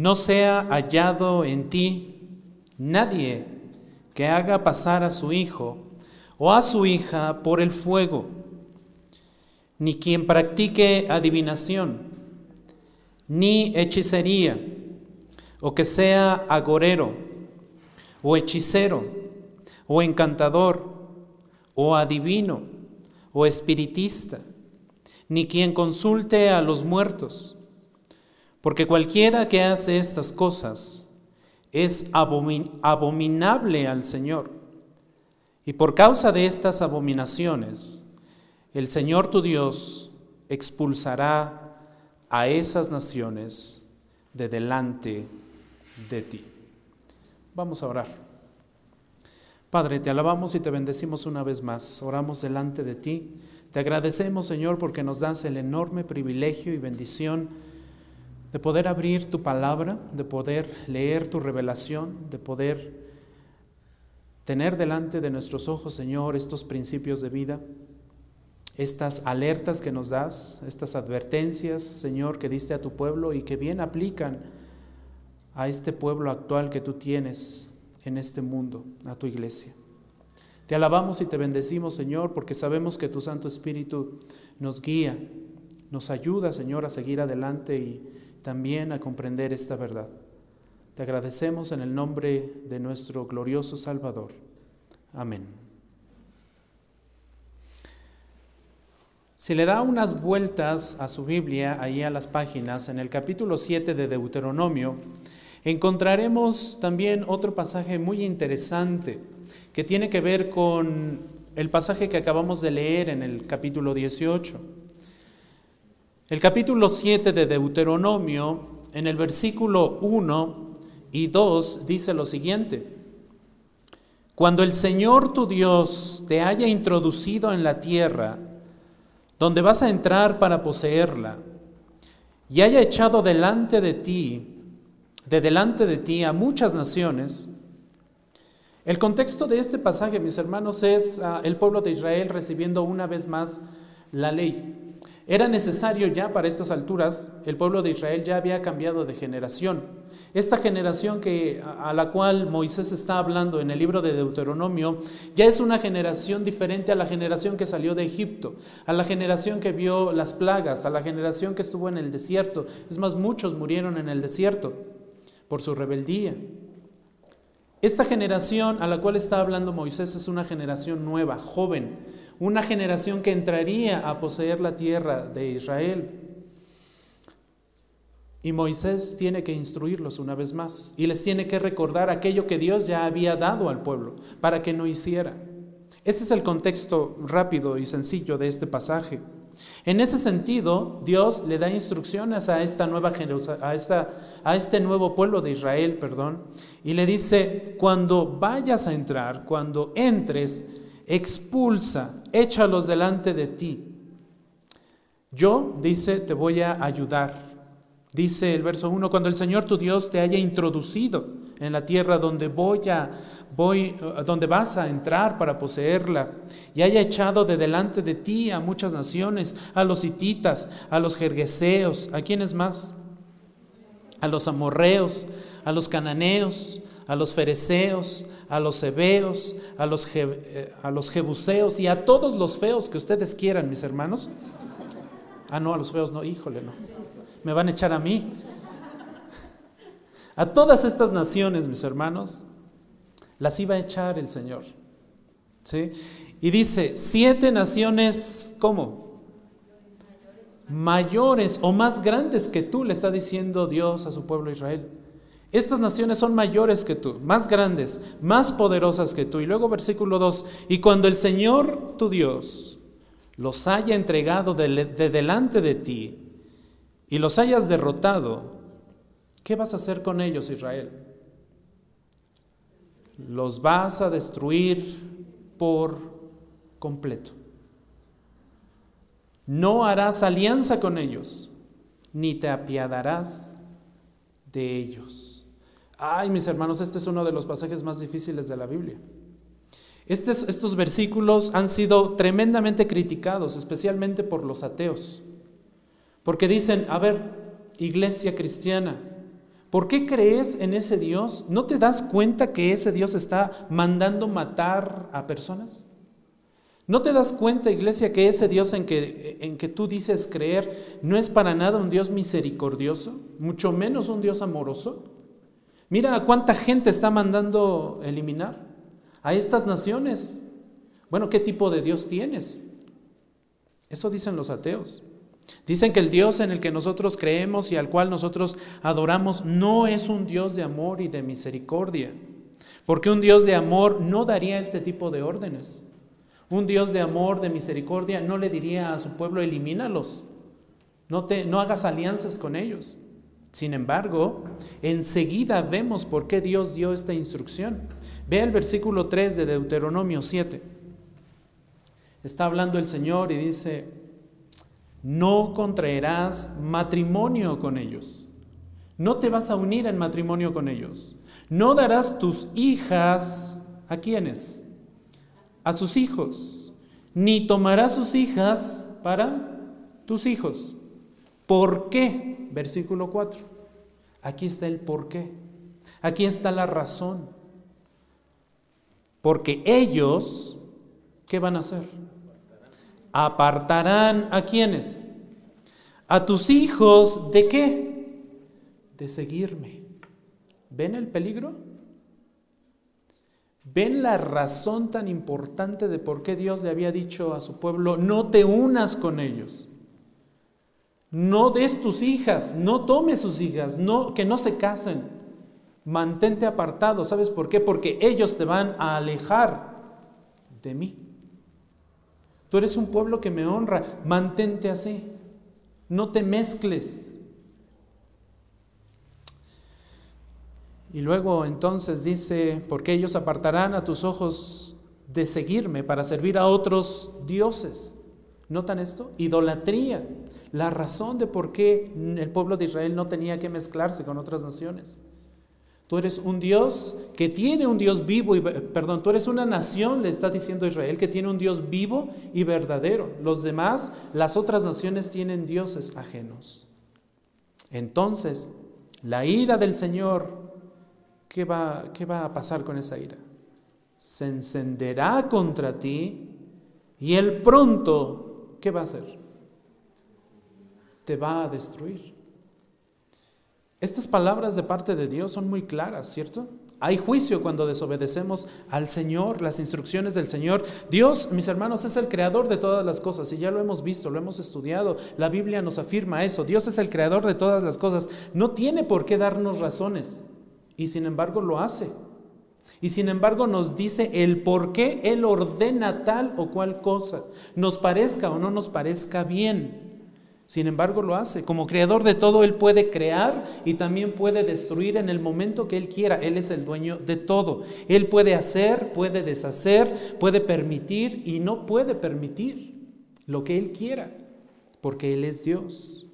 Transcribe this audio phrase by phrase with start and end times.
[0.00, 2.22] no sea hallado en ti
[2.78, 3.44] nadie
[4.14, 5.76] que haga pasar a su hijo
[6.38, 8.24] o a su hija por el fuego,
[9.78, 11.98] ni quien practique adivinación,
[13.28, 14.58] ni hechicería,
[15.60, 17.14] o que sea agorero,
[18.22, 19.04] o hechicero,
[19.86, 20.94] o encantador,
[21.74, 22.62] o adivino,
[23.34, 24.40] o espiritista,
[25.28, 27.59] ni quien consulte a los muertos,
[28.60, 31.06] porque cualquiera que hace estas cosas
[31.72, 34.50] es abominable al Señor.
[35.64, 38.02] Y por causa de estas abominaciones,
[38.74, 40.10] el Señor tu Dios
[40.48, 41.78] expulsará
[42.28, 43.82] a esas naciones
[44.34, 45.26] de delante
[46.08, 46.44] de ti.
[47.54, 48.06] Vamos a orar.
[49.70, 52.02] Padre, te alabamos y te bendecimos una vez más.
[52.02, 53.34] Oramos delante de ti.
[53.72, 57.48] Te agradecemos, Señor, porque nos das el enorme privilegio y bendición
[58.52, 63.10] de poder abrir tu palabra, de poder leer tu revelación, de poder
[64.44, 67.60] tener delante de nuestros ojos, Señor, estos principios de vida,
[68.76, 73.56] estas alertas que nos das, estas advertencias, Señor, que diste a tu pueblo y que
[73.56, 74.40] bien aplican
[75.54, 77.68] a este pueblo actual que tú tienes
[78.04, 79.72] en este mundo, a tu iglesia.
[80.66, 84.18] Te alabamos y te bendecimos, Señor, porque sabemos que tu Santo Espíritu
[84.58, 85.18] nos guía,
[85.90, 90.08] nos ayuda, Señor, a seguir adelante y también a comprender esta verdad.
[90.94, 94.32] Te agradecemos en el nombre de nuestro glorioso Salvador.
[95.12, 95.46] Amén.
[99.36, 103.56] Si le da unas vueltas a su Biblia, ahí a las páginas, en el capítulo
[103.56, 104.96] 7 de Deuteronomio,
[105.64, 109.18] encontraremos también otro pasaje muy interesante
[109.72, 111.20] que tiene que ver con
[111.56, 114.60] el pasaje que acabamos de leer en el capítulo 18.
[116.30, 120.76] El capítulo 7 de Deuteronomio, en el versículo 1
[121.10, 122.86] y 2, dice lo siguiente.
[124.36, 128.38] Cuando el Señor tu Dios te haya introducido en la tierra,
[129.40, 131.38] donde vas a entrar para poseerla,
[132.48, 134.54] y haya echado delante de ti,
[135.26, 137.48] de delante de ti a muchas naciones,
[138.84, 143.08] el contexto de este pasaje, mis hermanos, es ah, el pueblo de Israel recibiendo una
[143.08, 143.62] vez más
[144.12, 144.89] la ley.
[145.30, 149.82] Era necesario ya para estas alturas, el pueblo de Israel ya había cambiado de generación.
[150.34, 154.98] Esta generación que, a la cual Moisés está hablando en el libro de Deuteronomio,
[155.36, 159.60] ya es una generación diferente a la generación que salió de Egipto, a la generación
[159.60, 162.66] que vio las plagas, a la generación que estuvo en el desierto.
[162.90, 164.72] Es más, muchos murieron en el desierto
[165.46, 166.34] por su rebeldía.
[167.82, 171.98] Esta generación a la cual está hablando Moisés es una generación nueva, joven,
[172.40, 176.10] una generación que entraría a poseer la tierra de Israel.
[178.42, 182.56] Y Moisés tiene que instruirlos una vez más y les tiene que recordar aquello que
[182.56, 185.36] Dios ya había dado al pueblo para que no hiciera.
[186.02, 189.20] Ese es el contexto rápido y sencillo de este pasaje.
[189.84, 193.12] En ese sentido, Dios le da instrucciones a esta nueva
[193.60, 196.44] a, esta, a este nuevo pueblo de Israel, perdón,
[196.82, 200.64] y le dice, cuando vayas a entrar, cuando entres,
[201.10, 203.84] expulsa, échalos delante de ti.
[205.32, 207.50] Yo, dice, te voy a ayudar.
[208.12, 211.28] Dice el verso 1, cuando el Señor tu Dios te haya introducido
[211.60, 213.10] en la tierra donde voy a
[213.56, 213.94] voy
[214.24, 216.30] donde vas a entrar para poseerla
[216.74, 221.16] y haya echado de delante de ti a muchas naciones, a los hititas, a los
[221.16, 222.94] jergueseos, ¿a quiénes más?
[224.20, 225.26] A los amorreos,
[225.64, 231.80] a los cananeos, a los fereceos, a los hebeos, a los, eh, a los jebuseos
[231.80, 234.30] y a todos los feos que ustedes quieran, mis hermanos.
[235.50, 236.72] Ah, no, a los feos no, híjole, no.
[237.42, 238.32] Me van a echar a mí.
[240.36, 242.44] A todas estas naciones, mis hermanos,
[243.38, 244.64] las iba a echar el Señor.
[245.64, 245.92] ¿Sí?
[246.40, 249.20] Y dice, siete naciones, ¿cómo?
[250.68, 254.88] Mayores o más grandes que tú, le está diciendo Dios a su pueblo Israel.
[255.52, 259.40] Estas naciones son mayores que tú, más grandes, más poderosas que tú.
[259.40, 262.78] Y luego versículo 2, y cuando el Señor tu Dios
[263.36, 266.18] los haya entregado de, delante de ti
[267.08, 268.60] y los hayas derrotado,
[269.42, 270.90] ¿qué vas a hacer con ellos, Israel?
[273.16, 275.00] Los vas a destruir
[275.58, 275.98] por
[276.78, 277.32] completo.
[279.46, 281.50] No harás alianza con ellos,
[282.12, 283.58] ni te apiadarás
[284.52, 285.29] de ellos.
[286.02, 288.98] Ay, mis hermanos, este es uno de los pasajes más difíciles de la Biblia.
[290.06, 295.22] Estos, estos versículos han sido tremendamente criticados, especialmente por los ateos,
[296.22, 297.20] porque dicen, a ver,
[297.78, 298.98] iglesia cristiana,
[299.70, 301.44] ¿Por qué crees en ese Dios?
[301.48, 305.84] ¿No te das cuenta que ese Dios está mandando matar a personas?
[306.88, 310.98] ¿No te das cuenta, iglesia, que ese Dios en que, en que tú dices creer
[311.02, 315.04] no es para nada un Dios misericordioso, mucho menos un Dios amoroso?
[315.90, 318.56] Mira cuánta gente está mandando eliminar
[319.22, 320.40] a estas naciones.
[321.10, 322.64] Bueno, ¿qué tipo de Dios tienes?
[323.88, 325.02] Eso dicen los ateos.
[325.66, 329.88] Dicen que el Dios en el que nosotros creemos y al cual nosotros adoramos no
[329.88, 332.12] es un Dios de amor y de misericordia,
[332.86, 335.82] porque un Dios de amor no daría este tipo de órdenes.
[336.48, 340.24] Un Dios de amor, de misericordia, no le diría a su pueblo, elimínalos,
[341.08, 342.96] no, te, no hagas alianzas con ellos.
[343.52, 344.44] Sin embargo,
[344.82, 347.88] enseguida vemos por qué Dios dio esta instrucción.
[348.28, 350.62] Ve el versículo 3 de Deuteronomio 7.
[352.22, 353.90] Está hablando el Señor y dice,
[355.02, 358.28] no contraerás matrimonio con ellos.
[358.98, 361.16] No te vas a unir en matrimonio con ellos.
[361.48, 363.58] No darás tus hijas
[363.88, 364.62] a quienes?
[365.64, 366.72] a sus hijos,
[367.14, 369.58] ni tomarás sus hijas para
[370.06, 370.74] tus hijos.
[371.50, 372.46] ¿Por qué?
[372.52, 373.40] Versículo 4.
[374.22, 375.32] Aquí está el por qué.
[376.00, 377.28] Aquí está la razón.
[379.20, 380.56] Porque ellos,
[381.26, 381.82] ¿qué van a hacer?
[383.10, 385.08] Apartarán a quienes?
[386.06, 388.22] A tus hijos de qué?
[388.96, 389.82] De seguirme.
[390.70, 391.56] ¿Ven el peligro?
[393.64, 397.96] ¿Ven la razón tan importante de por qué Dios le había dicho a su pueblo,
[397.96, 399.66] no te unas con ellos?
[401.10, 405.08] No des tus hijas, no tomes sus hijas, no, que no se casen.
[405.84, 407.04] Mantente apartado.
[407.04, 407.58] ¿Sabes por qué?
[407.58, 409.80] Porque ellos te van a alejar
[410.62, 410.96] de mí.
[412.48, 415.12] Tú eres un pueblo que me honra, mantente así.
[415.88, 417.18] No te mezcles.
[420.92, 424.76] Y luego entonces dice, porque ellos apartarán a tus ojos
[425.06, 427.96] de seguirme para servir a otros dioses.
[428.48, 429.12] ¿Notan esto?
[429.16, 430.08] Idolatría,
[430.52, 434.42] la razón de por qué el pueblo de Israel no tenía que mezclarse con otras
[434.42, 434.98] naciones.
[435.86, 440.02] Tú eres un Dios que tiene un Dios vivo y perdón, tú eres una nación,
[440.02, 443.10] le está diciendo Israel, que tiene un Dios vivo y verdadero.
[443.22, 446.68] Los demás, las otras naciones tienen dioses ajenos.
[447.72, 448.50] Entonces,
[449.02, 450.40] la ira del Señor
[451.30, 453.16] ¿qué va, ¿qué va a pasar con esa ira?
[453.98, 456.28] Se encenderá contra ti
[456.98, 459.19] y él pronto, ¿qué va a hacer?
[461.10, 462.14] Te va a destruir.
[463.80, 466.46] Estas palabras de parte de Dios son muy claras, ¿cierto?
[466.78, 470.62] Hay juicio cuando desobedecemos al Señor, las instrucciones del Señor.
[470.88, 474.08] Dios, mis hermanos, es el creador de todas las cosas y ya lo hemos visto,
[474.08, 474.98] lo hemos estudiado.
[475.16, 476.44] La Biblia nos afirma eso.
[476.44, 478.08] Dios es el creador de todas las cosas.
[478.32, 480.22] No tiene por qué darnos razones
[480.76, 481.90] y sin embargo lo hace.
[482.80, 487.24] Y sin embargo nos dice el por qué Él ordena tal o cual cosa,
[487.56, 489.89] nos parezca o no nos parezca bien.
[490.50, 491.44] Sin embargo lo hace.
[491.44, 495.76] Como creador de todo, Él puede crear y también puede destruir en el momento que
[495.76, 496.16] Él quiera.
[496.16, 497.62] Él es el dueño de todo.
[497.86, 502.74] Él puede hacer, puede deshacer, puede permitir y no puede permitir
[503.26, 504.10] lo que Él quiera,
[504.80, 506.06] porque Él es Dios.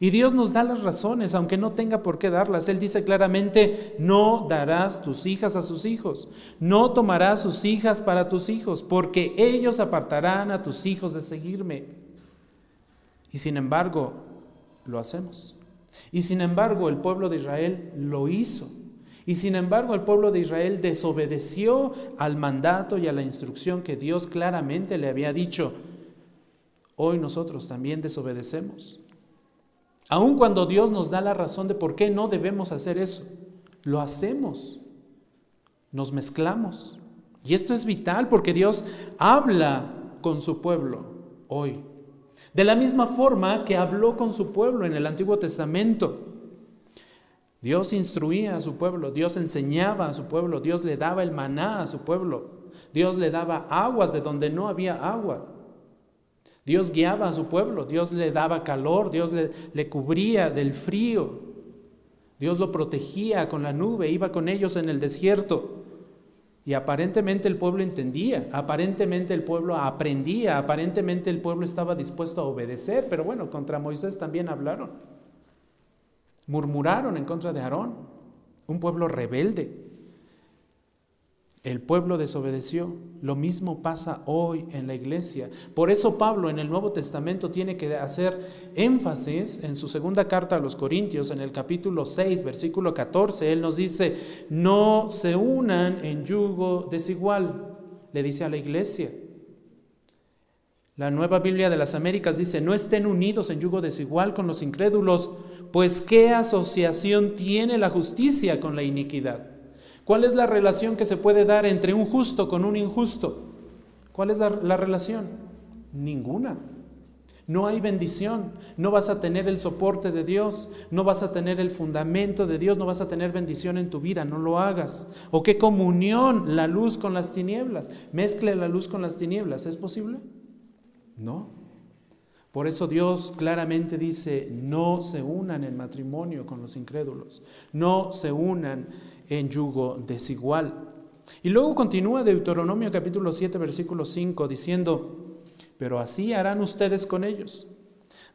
[0.00, 2.68] Y Dios nos da las razones, aunque no tenga por qué darlas.
[2.68, 6.26] Él dice claramente, no darás tus hijas a sus hijos,
[6.58, 11.99] no tomarás sus hijas para tus hijos, porque ellos apartarán a tus hijos de seguirme.
[13.30, 14.12] Y sin embargo,
[14.84, 15.56] lo hacemos.
[16.12, 18.68] Y sin embargo, el pueblo de Israel lo hizo.
[19.26, 23.96] Y sin embargo, el pueblo de Israel desobedeció al mandato y a la instrucción que
[23.96, 25.72] Dios claramente le había dicho.
[26.96, 29.00] Hoy nosotros también desobedecemos.
[30.08, 33.22] Aun cuando Dios nos da la razón de por qué no debemos hacer eso,
[33.84, 34.80] lo hacemos,
[35.92, 36.98] nos mezclamos.
[37.44, 38.84] Y esto es vital porque Dios
[39.18, 41.04] habla con su pueblo
[41.48, 41.84] hoy.
[42.52, 46.18] De la misma forma que habló con su pueblo en el Antiguo Testamento.
[47.60, 51.82] Dios instruía a su pueblo, Dios enseñaba a su pueblo, Dios le daba el maná
[51.82, 52.50] a su pueblo,
[52.92, 55.46] Dios le daba aguas de donde no había agua.
[56.64, 61.40] Dios guiaba a su pueblo, Dios le daba calor, Dios le, cubría del frío,
[62.38, 65.79] Dios lo protegía con la nube, iba con ellos en el desierto.
[66.64, 72.44] Y aparentemente el pueblo entendía, aparentemente el pueblo aprendía, aparentemente el pueblo estaba dispuesto a
[72.44, 74.90] obedecer, pero bueno, contra Moisés también hablaron.
[76.46, 77.94] Murmuraron en contra de Aarón,
[78.66, 79.89] un pueblo rebelde.
[81.62, 82.96] El pueblo desobedeció.
[83.20, 85.50] Lo mismo pasa hoy en la iglesia.
[85.74, 88.40] Por eso Pablo en el Nuevo Testamento tiene que hacer
[88.74, 93.52] énfasis en su segunda carta a los Corintios, en el capítulo 6, versículo 14.
[93.52, 94.16] Él nos dice,
[94.48, 97.76] no se unan en yugo desigual,
[98.10, 99.10] le dice a la iglesia.
[100.96, 104.62] La nueva Biblia de las Américas dice, no estén unidos en yugo desigual con los
[104.62, 105.30] incrédulos,
[105.72, 109.59] pues ¿qué asociación tiene la justicia con la iniquidad?
[110.04, 113.50] ¿Cuál es la relación que se puede dar entre un justo con un injusto?
[114.12, 115.28] ¿Cuál es la, relación?
[115.92, 116.58] Ninguna.
[117.46, 121.58] No hay bendición, no vas a tener el soporte de Dios, no vas a tener
[121.58, 125.08] el fundamento de Dios, no vas a tener bendición en tu vida, no lo hagas.
[125.30, 127.90] ¿O qué comunión la luz con las tinieblas?
[128.12, 130.20] Mezcle la luz con las tinieblas, ¿es posible?
[131.16, 131.60] No.
[132.50, 137.42] Por eso Dios claramente dice, no se unan en matrimonio con los incrédulos,
[137.72, 138.88] no se unan
[139.30, 140.88] en yugo desigual.
[141.42, 145.40] Y luego continúa Deuteronomio capítulo 7, versículo 5, diciendo,
[145.78, 147.66] pero así harán ustedes con ellos.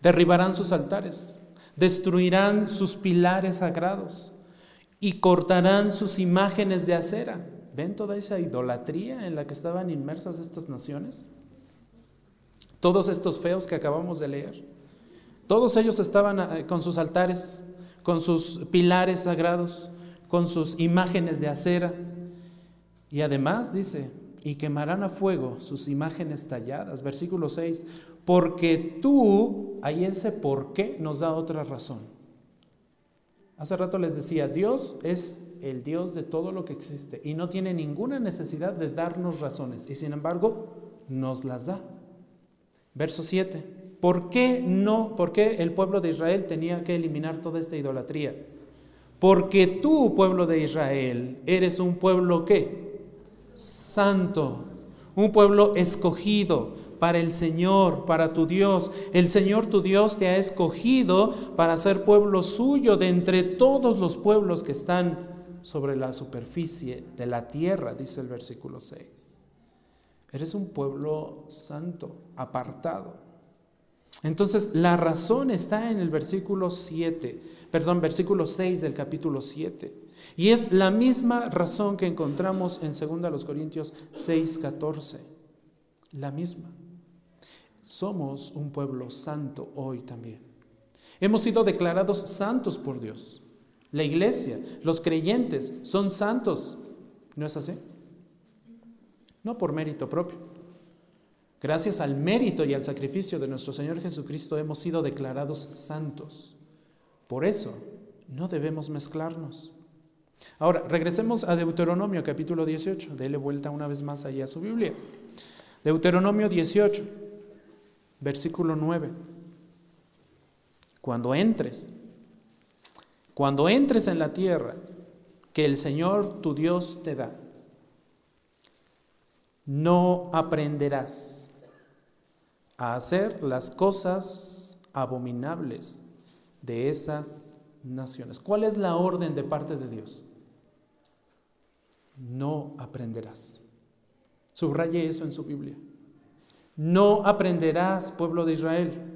[0.01, 1.39] Derribarán sus altares,
[1.75, 4.31] destruirán sus pilares sagrados
[4.99, 7.45] y cortarán sus imágenes de acera.
[7.75, 11.29] ¿Ven toda esa idolatría en la que estaban inmersas estas naciones?
[12.79, 14.65] Todos estos feos que acabamos de leer.
[15.47, 17.63] Todos ellos estaban eh, con sus altares,
[18.01, 19.91] con sus pilares sagrados,
[20.27, 21.93] con sus imágenes de acera.
[23.09, 24.11] Y además dice,
[24.43, 27.01] y quemarán a fuego sus imágenes talladas.
[27.01, 27.85] Versículo 6,
[28.25, 31.99] porque tú, ahí ese por qué nos da otra razón.
[33.57, 37.49] Hace rato les decía, Dios es el Dios de todo lo que existe y no
[37.49, 40.67] tiene ninguna necesidad de darnos razones y sin embargo
[41.09, 41.81] nos las da.
[42.93, 43.63] Verso 7,
[43.99, 48.35] ¿por qué no, por qué el pueblo de Israel tenía que eliminar toda esta idolatría?
[49.25, 53.01] Porque tú, pueblo de Israel, eres un pueblo qué?
[53.55, 54.65] Santo,
[55.15, 58.91] un pueblo escogido para el Señor, para tu Dios.
[59.13, 64.15] El Señor tu Dios te ha escogido para ser pueblo suyo de entre todos los
[64.15, 65.27] pueblos que están
[65.63, 69.43] sobre la superficie de la tierra, dice el versículo 6.
[70.33, 73.24] Eres un pueblo santo, apartado.
[74.23, 77.41] Entonces, la razón está en el versículo 7,
[77.71, 80.05] perdón, versículo 6 del capítulo 7.
[80.37, 85.19] Y es la misma razón que encontramos en 2 Corintios 6, 14.
[86.13, 86.71] La misma.
[87.81, 90.39] Somos un pueblo santo hoy también.
[91.19, 93.41] Hemos sido declarados santos por Dios.
[93.91, 96.77] La iglesia, los creyentes son santos.
[97.35, 97.73] ¿No es así?
[99.43, 100.54] No por mérito propio.
[101.61, 106.55] Gracias al mérito y al sacrificio de nuestro Señor Jesucristo hemos sido declarados santos.
[107.27, 107.73] Por eso
[108.27, 109.71] no debemos mezclarnos.
[110.59, 113.15] Ahora, regresemos a Deuteronomio capítulo 18.
[113.15, 114.93] Dele vuelta una vez más allá a su Biblia.
[115.83, 117.03] Deuteronomio 18,
[118.19, 119.09] versículo 9.
[121.01, 121.93] Cuando entres,
[123.33, 124.75] cuando entres en la tierra
[125.53, 127.35] que el Señor tu Dios te da,
[129.65, 131.49] no aprenderás
[132.77, 136.01] a hacer las cosas abominables
[136.61, 138.39] de esas naciones.
[138.39, 140.23] ¿Cuál es la orden de parte de Dios?
[142.17, 143.61] No aprenderás.
[144.53, 145.75] Subraye eso en su Biblia.
[146.75, 149.11] No aprenderás, pueblo de Israel.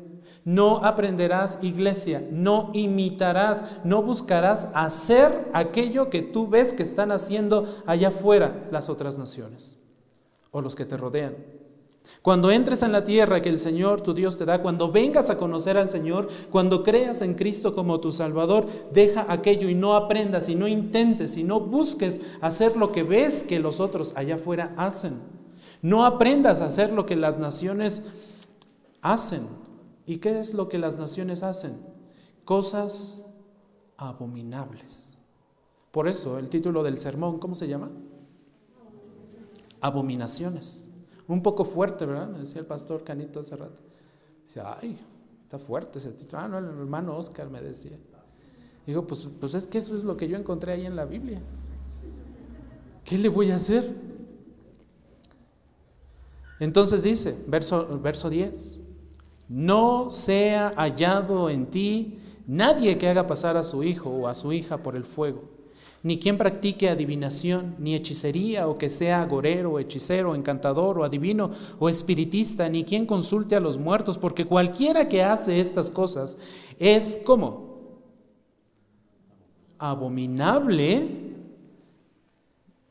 [0.45, 2.25] No aprenderás, iglesia.
[2.31, 8.89] No imitarás, no buscarás hacer aquello que tú ves que están haciendo allá afuera las
[8.89, 9.79] otras naciones
[10.51, 11.35] o los que te rodean.
[12.21, 15.37] Cuando entres en la tierra que el Señor tu Dios te da, cuando vengas a
[15.37, 20.49] conocer al Señor, cuando creas en Cristo como tu Salvador, deja aquello y no aprendas
[20.49, 24.73] y no intentes y no busques hacer lo que ves que los otros allá afuera
[24.75, 25.19] hacen.
[25.81, 28.03] No aprendas a hacer lo que las naciones
[29.01, 29.47] hacen.
[30.05, 31.77] ¿Y qué es lo que las naciones hacen?
[32.43, 33.23] Cosas
[33.95, 35.17] abominables.
[35.91, 37.91] Por eso el título del sermón, ¿cómo se llama?
[39.81, 40.89] Abominaciones.
[41.27, 42.29] Un poco fuerte, ¿verdad?
[42.29, 43.81] Me decía el pastor Canito hace rato.
[44.47, 44.97] Decía, ay,
[45.43, 46.41] está fuerte ese título.
[46.41, 47.97] Ah, no, el hermano Oscar me decía.
[48.85, 51.39] Digo, pues, pues es que eso es lo que yo encontré ahí en la Biblia.
[53.03, 53.93] ¿Qué le voy a hacer?
[56.59, 58.81] Entonces dice, verso, verso 10,
[59.47, 64.51] no sea hallado en ti nadie que haga pasar a su hijo o a su
[64.51, 65.58] hija por el fuego
[66.03, 71.89] ni quien practique adivinación, ni hechicería, o que sea agorero, hechicero, encantador, o adivino, o
[71.89, 76.37] espiritista, ni quien consulte a los muertos, porque cualquiera que hace estas cosas
[76.77, 77.69] es como
[79.77, 81.07] abominable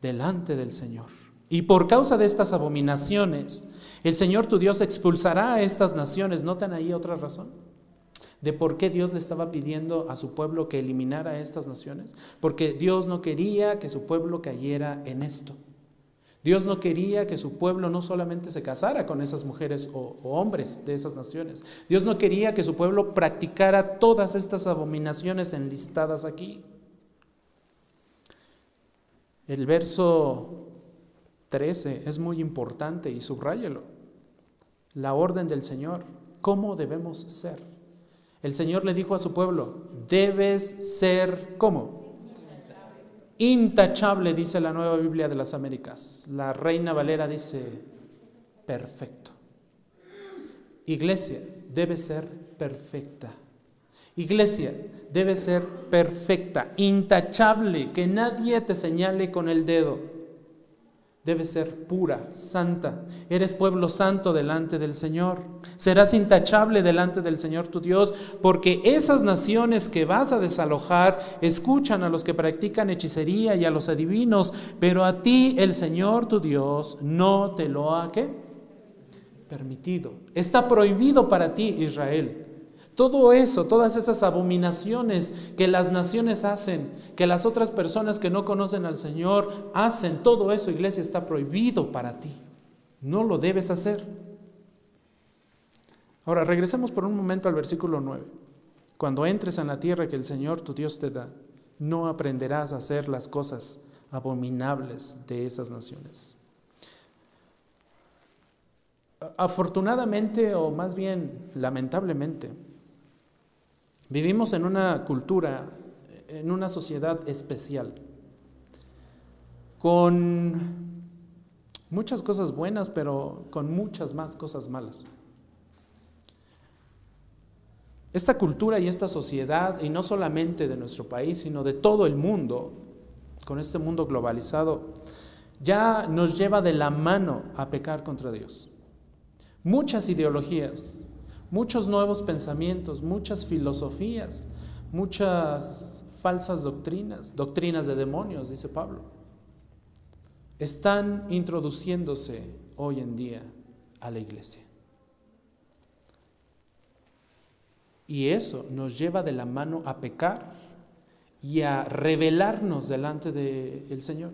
[0.01, 1.07] delante del Señor.
[1.49, 3.67] Y por causa de estas abominaciones,
[4.05, 6.45] el Señor tu Dios expulsará a estas naciones.
[6.45, 7.49] ¿Notan ahí otra razón?
[8.41, 12.17] De por qué Dios le estaba pidiendo a su pueblo que eliminara a estas naciones.
[12.41, 15.55] Porque Dios no quería que su pueblo cayera en esto.
[16.45, 20.85] Dios no quería que su pueblo no solamente se casara con esas mujeres o, hombres
[20.87, 21.65] de esas naciones.
[21.89, 26.63] Dios no quería que su pueblo practicara todas estas abominaciones enlistadas aquí.
[29.49, 30.69] El verso
[31.49, 33.83] 13 es muy importante y subráyelo.
[34.95, 36.05] La orden del Señor,
[36.41, 37.63] ¿cómo debemos ser?
[38.43, 42.19] El Señor le dijo a su pueblo, debes ser ¿cómo?
[43.39, 46.27] Intachable, dice la nueva Biblia de las Américas.
[46.31, 47.65] La Reina Valera dice,
[48.67, 49.31] perfecto.
[50.87, 51.41] Iglesia
[51.73, 53.33] debe ser perfecta.
[54.17, 54.73] Iglesia
[55.13, 60.18] debe ser perfecta, intachable, que nadie te señale con el dedo
[61.29, 63.05] debe ser pura, santa.
[63.29, 65.43] Eres pueblo santo delante del Señor.
[65.77, 72.03] Serás intachable delante del Señor tu Dios, porque esas naciones que vas a desalojar escuchan
[72.03, 76.41] a los que practican hechicería y a los adivinos, pero a ti el Señor tu
[76.41, 78.31] Dios no te lo ha ¿qué?
[79.51, 80.15] permitido.
[80.35, 82.47] Está prohibido para ti, Israel.
[82.99, 88.45] Todo eso, todas esas abominaciones que las naciones hacen, que las otras personas que no
[88.45, 92.33] conocen al Señor hacen, todo eso, iglesia, está prohibido para ti.
[93.01, 94.05] No lo debes hacer.
[96.25, 98.25] Ahora, regresemos por un momento al versículo 9.
[98.97, 101.29] Cuando entres en la tierra que el Señor tu Dios te da,
[101.79, 103.79] no aprenderás a hacer las cosas
[104.11, 106.35] abominables de esas naciones.
[109.37, 112.51] Afortunadamente, o más bien lamentablemente,
[114.11, 115.69] Vivimos en una cultura,
[116.29, 117.95] en una sociedad especial,
[119.79, 121.03] con
[121.91, 125.05] muchas cosas buenas, pero con muchas más cosas malas.
[128.13, 132.17] Esta cultura y esta sociedad, y no solamente de nuestro país, sino de todo el
[132.17, 132.73] mundo,
[133.45, 134.95] con este mundo globalizado,
[135.61, 138.71] ya nos lleva de la mano a pecar contra Dios.
[139.65, 141.05] Muchas ideologías,
[141.51, 144.47] muchos nuevos pensamientos, muchas filosofías,
[144.93, 149.03] muchas falsas doctrinas, doctrinas de demonios, dice Pablo,
[150.59, 153.43] están introduciéndose hoy en día
[154.01, 154.63] a la iglesia.
[158.07, 160.53] Y eso nos lleva de la mano a pecar
[161.43, 164.33] y a rebelarnos delante del Señor.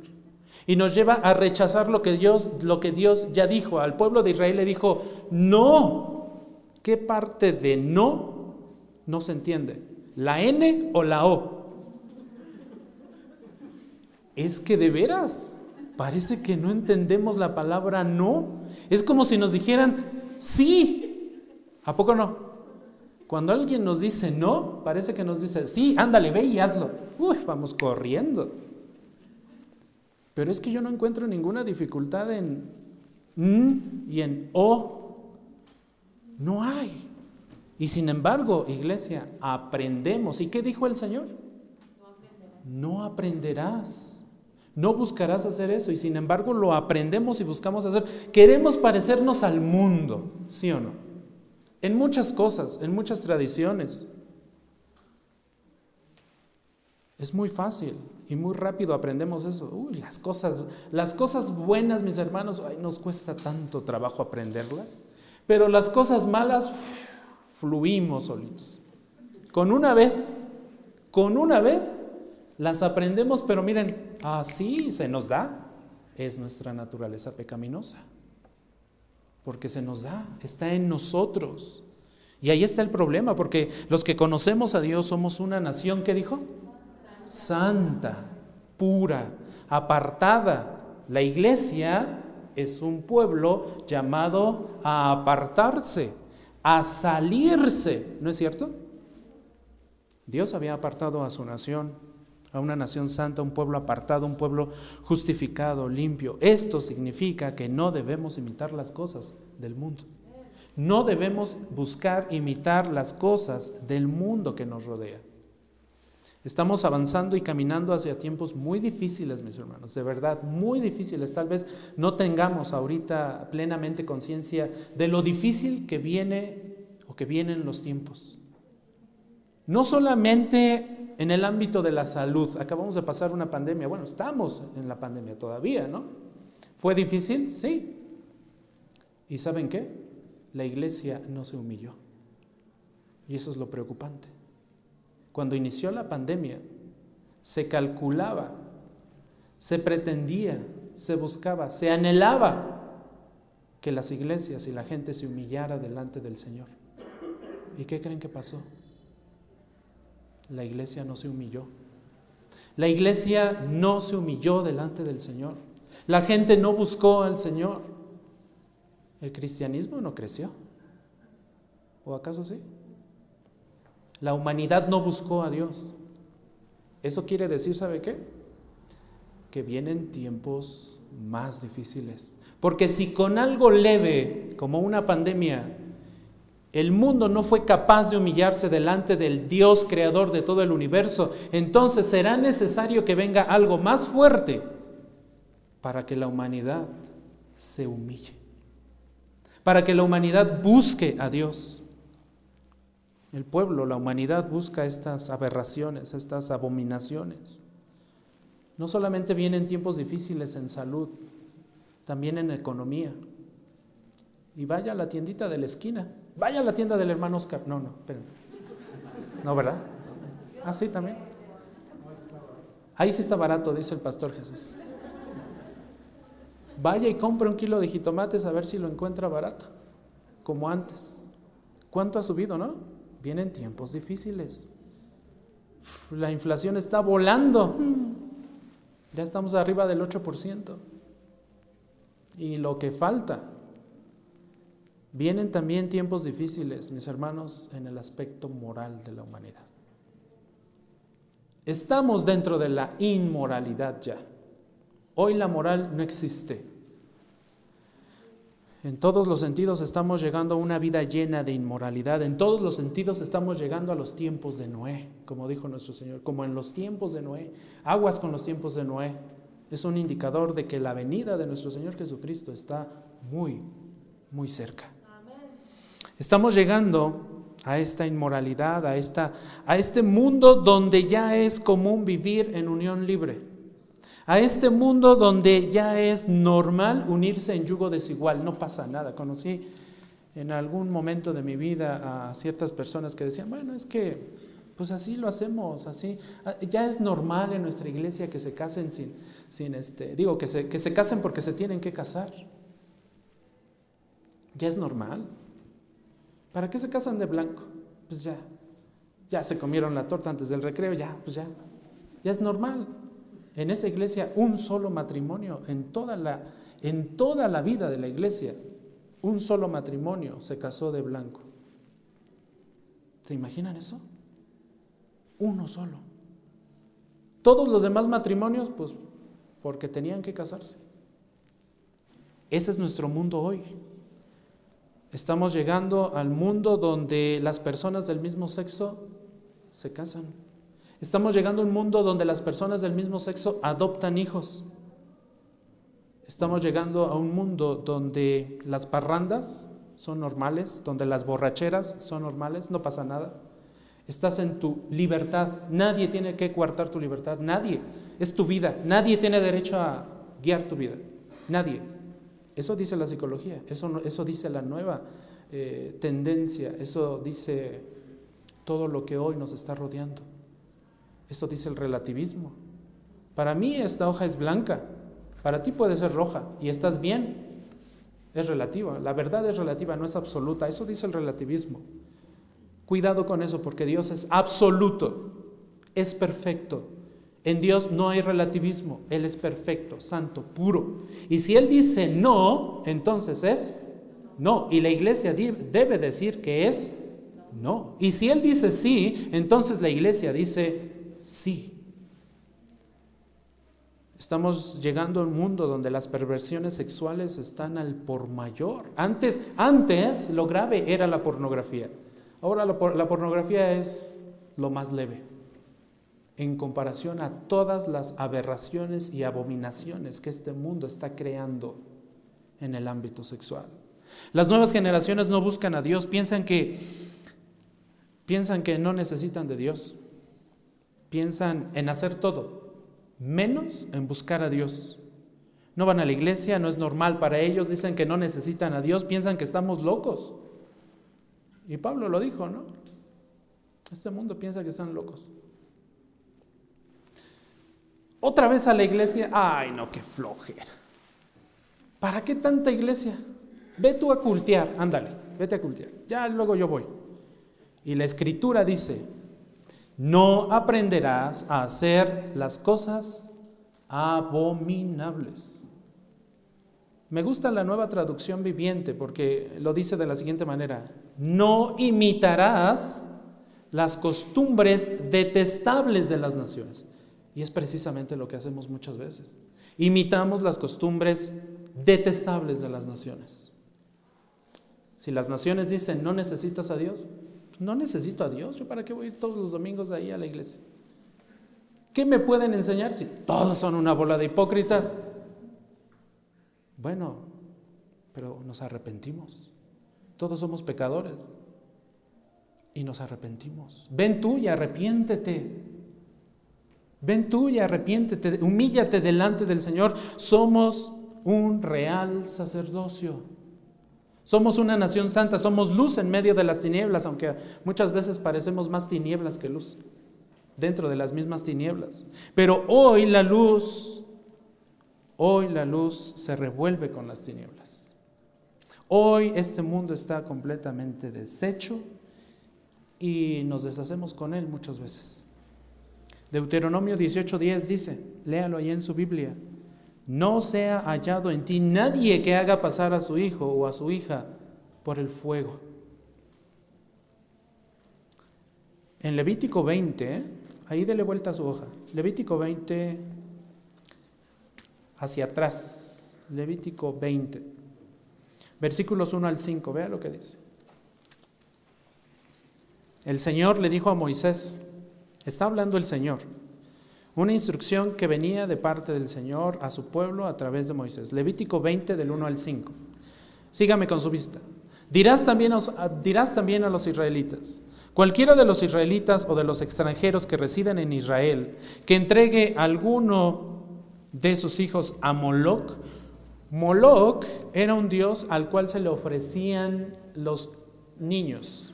[0.67, 3.81] Y nos lleva a rechazar lo que Dios, lo que Dios ya dijo.
[3.81, 6.14] Al pueblo de Israel le dijo, no,
[6.85, 8.53] ¿Qué parte de no
[9.07, 9.83] no se entiende?
[10.17, 11.65] ¿La N o la O?
[14.37, 15.57] Es que de veras,
[15.97, 18.65] parece que no entendemos la palabra no.
[18.91, 20.05] Es como si nos dijeran
[20.37, 21.41] sí.
[21.85, 22.37] ¿A poco no?
[23.29, 26.91] Cuando alguien nos dice no, parece que nos dice sí, ándale, ve y hazlo.
[27.19, 28.53] Uy, vamos corriendo.
[30.35, 32.69] Pero es que yo no encuentro ninguna dificultad en
[33.39, 35.04] n y en o
[36.39, 37.11] no hay.
[37.79, 40.41] Y sin embargo, iglesia, aprendemos.
[40.41, 41.29] ¿Y qué dijo el Señor?
[42.65, 44.25] No aprenderás.
[44.75, 45.93] No buscarás hacer eso.
[45.93, 48.05] Y sin embargo, lo aprendemos y buscamos hacer.
[48.33, 50.93] Queremos parecernos al mundo, ¿sí o no?
[51.81, 54.09] En muchas cosas, en muchas tradiciones.
[57.19, 57.97] Es muy fácil
[58.29, 59.69] y muy rápido aprendemos eso.
[59.73, 65.05] Uy, las cosas, las cosas buenas, mis hermanos, nos cuesta tanto trabajo aprenderlas.
[65.47, 66.73] Pero las cosas malas
[67.47, 68.81] fluimos solitos.
[69.53, 70.45] Con una vez,
[71.11, 72.07] con una vez
[72.59, 75.61] las aprendemos, pero miren, así se nos da.
[76.17, 77.99] Es nuestra naturaleza pecaminosa.
[79.45, 81.83] Porque se nos da, está en nosotros.
[82.41, 86.15] Y ahí está el problema, porque los que conocemos a Dios somos una nación, ¿qué
[86.15, 86.41] dijo?
[87.25, 88.27] Santa,
[88.77, 89.31] pura,
[89.69, 90.81] apartada.
[91.09, 92.24] La iglesia
[92.57, 96.13] es un pueblo llamado a apartarse,
[96.63, 98.71] a salirse, ¿no es cierto?
[100.27, 101.93] Dios había apartado a su nación,
[102.53, 104.71] a una nación santa, un pueblo apartado, un pueblo
[105.03, 106.39] justificado, limpio.
[106.41, 110.05] Esto significa que no debemos imitar las cosas del mundo.
[110.77, 115.21] No debemos buscar imitar las cosas del mundo que nos rodea.
[116.45, 121.33] Estamos avanzando y caminando hacia tiempos muy difíciles, mis hermanos, de verdad, muy difíciles.
[121.33, 126.75] Tal vez no tengamos ahorita plenamente conciencia de lo difícil que viene
[127.09, 128.39] o que vienen los tiempos.
[129.67, 134.63] No solamente en el ámbito de la salud, acabamos de pasar una pandemia, bueno, estamos
[134.77, 136.05] en la pandemia todavía, ¿no?
[136.77, 137.51] ¿Fue difícil?
[137.51, 137.97] Sí.
[139.31, 139.91] ¿Y saben qué?
[140.53, 141.95] La iglesia no se humilló.
[143.27, 144.34] Y eso es lo preocupante.
[145.35, 146.61] Cuando inició la pandemia,
[147.43, 148.53] se calculaba,
[149.59, 153.01] se pretendía, se buscaba, se anhelaba
[153.81, 156.69] que las iglesias y la gente se humillara delante del Señor.
[157.77, 158.63] ¿Y qué creen que pasó?
[160.51, 161.67] La iglesia no se humilló.
[162.77, 165.57] La iglesia no se humilló delante del Señor.
[166.07, 167.83] La gente no buscó al Señor.
[169.21, 170.53] El cristianismo no creció.
[172.05, 172.61] ¿O acaso sí?
[174.25, 175.93] La humanidad no buscó a Dios.
[177.03, 178.17] Eso quiere decir, ¿sabe qué?
[179.51, 182.39] Que vienen tiempos más difíciles.
[182.59, 185.77] Porque si con algo leve, como una pandemia,
[186.73, 191.31] el mundo no fue capaz de humillarse delante del Dios creador de todo el universo,
[191.53, 194.63] entonces será necesario que venga algo más fuerte
[195.83, 196.89] para que la humanidad
[197.57, 198.33] se humille,
[199.63, 201.84] para que la humanidad busque a Dios.
[203.35, 207.65] El pueblo, la humanidad busca estas aberraciones, estas abominaciones.
[208.79, 211.09] No solamente vienen tiempos difíciles en salud,
[212.05, 213.13] también en economía.
[214.55, 217.63] Y vaya a la tiendita de la esquina Vaya a la tienda del hermano Oscar.
[217.67, 218.25] No, no, esperen.
[219.45, 219.77] No, ¿verdad?
[220.65, 221.17] Ah, sí, también.
[222.97, 224.69] Ahí sí está barato, dice el pastor Jesús.
[226.81, 229.67] Vaya y compre un kilo de jitomates a ver si lo encuentra barato,
[230.43, 231.29] como antes.
[231.91, 232.94] ¿Cuánto ha subido, no?
[233.25, 234.71] Vienen tiempos difíciles.
[236.13, 237.77] La inflación está volando.
[239.13, 240.77] Ya estamos arriba del 8%.
[242.39, 243.51] Y lo que falta
[245.15, 249.63] Vienen también tiempos difíciles, mis hermanos, en el aspecto moral de la humanidad.
[251.65, 254.19] Estamos dentro de la inmoralidad ya.
[255.15, 256.65] Hoy la moral no existe.
[258.85, 262.21] En todos los sentidos estamos llegando a una vida llena de inmoralidad.
[262.21, 266.23] En todos los sentidos estamos llegando a los tiempos de Noé, como dijo nuestro Señor,
[266.23, 267.51] como en los tiempos de Noé.
[267.83, 269.17] Aguas con los tiempos de Noé.
[269.71, 272.87] Es un indicador de que la venida de nuestro Señor Jesucristo está
[273.33, 273.63] muy,
[274.31, 274.85] muy cerca.
[276.19, 279.33] Estamos llegando a esta inmoralidad, a, esta,
[279.65, 283.54] a este mundo donde ya es común vivir en unión libre,
[284.27, 289.15] a este mundo donde ya es normal unirse en yugo desigual, no pasa nada.
[289.15, 289.67] Conocí
[290.35, 294.45] en algún momento de mi vida a ciertas personas que decían, bueno, es que
[294.77, 296.19] pues así lo hacemos, así.
[296.69, 299.15] Ya es normal en nuestra iglesia que se casen sin,
[299.49, 302.33] sin este, digo, que se, que se casen porque se tienen que casar.
[304.57, 305.25] Ya es normal.
[306.53, 307.63] ¿Para qué se casan de blanco?
[308.09, 308.37] Pues ya,
[309.31, 311.47] ya se comieron la torta antes del recreo, ya, pues ya,
[312.25, 312.87] ya es normal.
[313.57, 316.43] En esa iglesia un solo matrimonio, en toda la,
[316.83, 318.55] en toda la vida de la iglesia,
[319.23, 321.41] un solo matrimonio se casó de blanco.
[323.23, 324.01] ¿Se imaginan eso?
[325.39, 325.99] Uno solo.
[327.43, 328.95] Todos los demás matrimonios, pues
[329.63, 330.77] porque tenían que casarse.
[332.51, 333.63] Ese es nuestro mundo hoy.
[335.11, 339.09] Estamos llegando al mundo donde las personas del mismo sexo
[339.71, 340.27] se casan.
[341.05, 344.65] Estamos llegando a un mundo donde las personas del mismo sexo adoptan hijos.
[346.27, 352.71] Estamos llegando a un mundo donde las parrandas son normales, donde las borracheras son normales,
[352.71, 353.35] no pasa nada.
[354.09, 355.69] Estás en tu libertad.
[355.69, 357.39] Nadie tiene que coartar tu libertad.
[357.39, 357.83] Nadie.
[358.19, 358.81] Es tu vida.
[358.83, 360.07] Nadie tiene derecho a
[360.43, 360.95] guiar tu vida.
[361.49, 361.83] Nadie.
[362.57, 365.03] Eso dice la psicología, eso, eso dice la nueva
[365.53, 367.83] eh, tendencia, eso dice
[368.65, 370.23] todo lo que hoy nos está rodeando.
[371.35, 372.53] Eso dice el relativismo.
[373.35, 374.85] Para mí esta hoja es blanca,
[375.43, 377.65] para ti puede ser roja y estás bien.
[378.35, 380.69] Es relativa, la verdad es relativa, no es absoluta.
[380.69, 381.81] Eso dice el relativismo.
[382.87, 385.33] Cuidado con eso porque Dios es absoluto,
[385.97, 386.87] es perfecto,
[387.43, 391.07] en Dios no hay relativismo, Él es perfecto, santo, puro.
[391.29, 393.75] Y si Él dice no, entonces es
[394.39, 394.69] no.
[394.71, 396.95] Y la iglesia debe decir que es
[397.61, 397.97] no.
[397.99, 400.94] Y si Él dice sí, entonces la iglesia dice
[401.25, 401.81] sí.
[404.19, 408.91] Estamos llegando a un mundo donde las perversiones sexuales están al por mayor.
[408.97, 411.91] Antes, antes lo grave era la pornografía.
[412.41, 414.15] Ahora la pornografía es
[414.57, 415.23] lo más leve
[416.37, 421.77] en comparación a todas las aberraciones y abominaciones que este mundo está creando
[422.61, 423.67] en el ámbito sexual.
[424.33, 426.79] Las nuevas generaciones no buscan a Dios, piensan que
[428.27, 429.95] piensan que no necesitan de Dios.
[431.15, 432.73] Piensan en hacer todo,
[433.21, 434.99] menos en buscar a Dios.
[435.77, 438.83] No van a la iglesia, no es normal para ellos, dicen que no necesitan a
[438.83, 440.35] Dios, piensan que estamos locos.
[441.69, 442.65] Y Pablo lo dijo, ¿no?
[443.93, 445.29] Este mundo piensa que están locos.
[448.19, 450.67] Otra vez a la iglesia, ay no, qué flojera.
[452.01, 453.17] ¿Para qué tanta iglesia?
[453.79, 455.91] Ve tú a cultear, ándale, vete a cultear.
[456.09, 456.85] Ya luego yo voy.
[457.85, 459.01] Y la escritura dice,
[459.97, 463.29] no aprenderás a hacer las cosas
[463.89, 465.69] abominables.
[467.11, 473.05] Me gusta la nueva traducción viviente porque lo dice de la siguiente manera, no imitarás
[473.71, 476.85] las costumbres detestables de las naciones.
[477.35, 479.39] Y es precisamente lo que hacemos muchas veces.
[479.77, 481.33] Imitamos las costumbres
[481.85, 483.53] detestables de las naciones.
[484.97, 487.05] Si las naciones dicen, no necesitas a Dios,
[487.59, 488.57] no necesito a Dios.
[488.57, 490.61] ¿Yo para qué voy a ir todos los domingos ahí a la iglesia?
[491.93, 494.99] ¿Qué me pueden enseñar si todos son una bola de hipócritas?
[496.77, 497.21] Bueno,
[498.13, 499.51] pero nos arrepentimos.
[500.17, 501.39] Todos somos pecadores.
[502.75, 503.89] Y nos arrepentimos.
[503.93, 505.65] Ven tú y arrepiéntete.
[507.01, 508.43] Ven tú y arrepiéntete.
[508.43, 509.95] Humíllate delante del Señor.
[510.17, 510.93] Somos
[511.25, 513.21] un real sacerdocio.
[514.25, 518.71] Somos una nación santa, somos luz en medio de las tinieblas, aunque muchas veces parecemos
[518.71, 519.77] más tinieblas que luz,
[520.57, 522.07] dentro de las mismas tinieblas.
[522.35, 524.03] Pero hoy la luz,
[525.19, 527.97] hoy la luz se revuelve con las tinieblas.
[528.89, 531.81] Hoy este mundo está completamente deshecho
[532.99, 535.23] y nos deshacemos con él muchas veces.
[536.31, 539.37] Deuteronomio 18:10 dice, léalo ahí en su Biblia,
[540.07, 543.91] no sea hallado en ti nadie que haga pasar a su hijo o a su
[543.91, 544.27] hija
[544.83, 545.61] por el fuego.
[549.01, 550.25] En Levítico 20,
[550.69, 551.67] ahí dele vuelta a su hoja.
[551.93, 552.99] Levítico 20
[554.99, 556.15] hacia atrás.
[556.31, 557.43] Levítico 20,
[558.61, 559.73] versículos 1 al 5.
[559.73, 560.39] Vea lo que dice.
[563.05, 564.63] El Señor le dijo a Moisés,
[565.27, 566.21] está hablando el Señor.
[567.17, 571.13] Una instrucción que venía de parte del Señor a su pueblo a través de Moisés.
[571.13, 572.73] Levítico 20 del 1 al 5.
[573.53, 574.41] Sígame con su vista.
[574.91, 577.61] Dirás también, a los israelitas,
[577.95, 583.65] cualquiera de los israelitas o de los extranjeros que residen en Israel, que entregue alguno
[584.13, 585.77] de sus hijos a Moloch,
[586.51, 590.53] Moloch era un dios al cual se le ofrecían los
[591.01, 591.74] niños.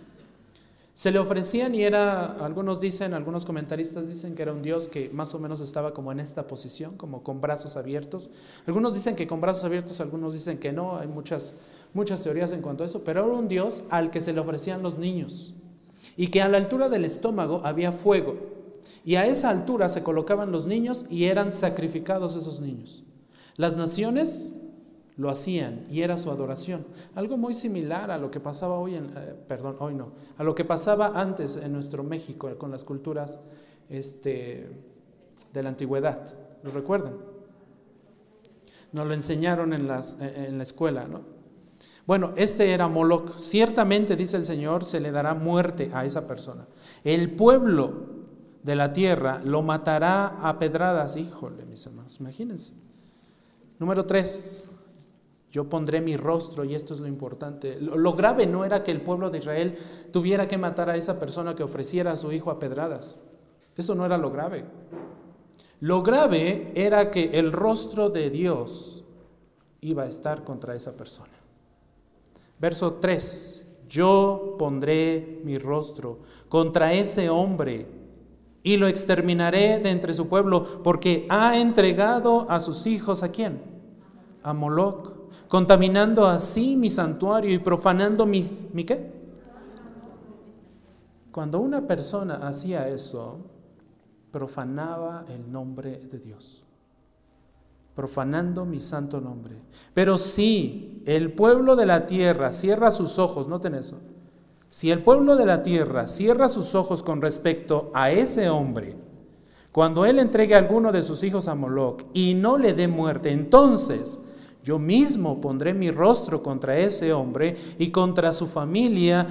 [1.01, 5.09] Se le ofrecían y era, algunos dicen, algunos comentaristas dicen que era un Dios que
[5.09, 8.29] más o menos estaba como en esta posición, como con brazos abiertos.
[8.67, 11.55] Algunos dicen que con brazos abiertos, algunos dicen que no, hay muchas,
[11.95, 14.83] muchas teorías en cuanto a eso, pero era un Dios al que se le ofrecían
[14.83, 15.55] los niños
[16.19, 18.37] y que a la altura del estómago había fuego
[19.03, 23.05] y a esa altura se colocaban los niños y eran sacrificados esos niños.
[23.57, 24.59] Las naciones
[25.21, 26.87] lo hacían y era su adoración.
[27.15, 30.55] Algo muy similar a lo que pasaba hoy en, eh, perdón, hoy no, a lo
[30.55, 33.39] que pasaba antes en nuestro México con las culturas
[33.91, 34.71] este,
[35.53, 36.35] de la antigüedad.
[36.63, 37.13] ¿Lo recuerdan?
[38.93, 41.21] Nos lo enseñaron en, las, en la escuela, ¿no?
[42.07, 43.39] Bueno, este era Moloch.
[43.41, 46.67] Ciertamente, dice el Señor, se le dará muerte a esa persona.
[47.05, 47.93] El pueblo
[48.63, 51.17] de la tierra lo matará a pedradas.
[51.17, 52.73] Híjole, mis hermanos, imagínense.
[53.79, 54.65] Número tres,
[55.51, 57.79] yo pondré mi rostro y esto es lo importante.
[57.81, 59.77] Lo, grave no era que el pueblo de Israel
[60.13, 63.19] tuviera que matar a esa persona que ofreciera a su hijo a pedradas.
[63.77, 64.65] Eso no era lo grave.
[65.81, 69.05] Lo grave era que el rostro de Dios
[69.81, 71.33] iba a estar contra esa persona.
[72.61, 73.67] Verso 3.
[73.89, 77.89] Yo pondré mi rostro contra ese hombre
[78.63, 83.61] y lo exterminaré de entre su pueblo porque ha entregado a sus hijos a quién?
[84.45, 89.21] A Moloch contaminando así mi santuario y profanando mi, mi qué?
[91.33, 93.39] Cuando una persona hacía eso,
[94.31, 96.63] profanaba el nombre de Dios,
[97.95, 99.57] profanando mi santo nombre.
[99.95, 103.99] Pero si el pueblo de la tierra cierra sus ojos, noten eso,
[104.71, 108.97] si el pueblo de la tierra cierra sus ojos con respecto a ese hombre,
[109.73, 113.31] cuando él entregue a alguno de sus hijos a Moloch y no le dé muerte,
[113.31, 114.21] entonces
[114.63, 119.27] yo mismo pondré mi rostro contra ese hombre y contra su familia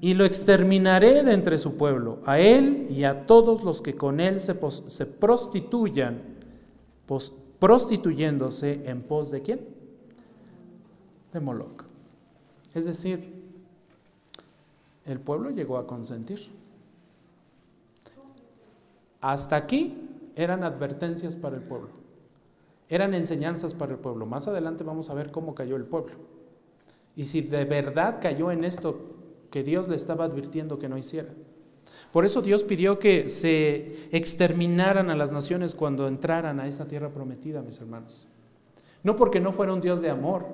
[0.00, 4.20] y lo exterminaré de entre su pueblo, a él y a todos los que con
[4.20, 6.20] él se, prostituyan,
[7.58, 9.60] prostituyéndose en pos de quién?
[11.32, 11.84] De Moloch.
[12.74, 13.32] Es decir,
[15.06, 16.50] el pueblo llegó a consentir.
[19.22, 20.06] Hasta aquí
[20.36, 21.88] eran advertencias para el pueblo,
[22.94, 24.26] eran enseñanzas para el pueblo.
[24.26, 26.14] Más adelante vamos a ver cómo cayó el pueblo.
[27.16, 29.14] Y si de verdad cayó en esto
[29.50, 31.28] que Dios le estaba advirtiendo que no hiciera.
[32.12, 37.12] Por eso Dios pidió que se exterminaran a las naciones cuando entraran a esa tierra
[37.12, 38.26] prometida, mis hermanos.
[39.02, 40.46] No porque no fuera un Dios de amor,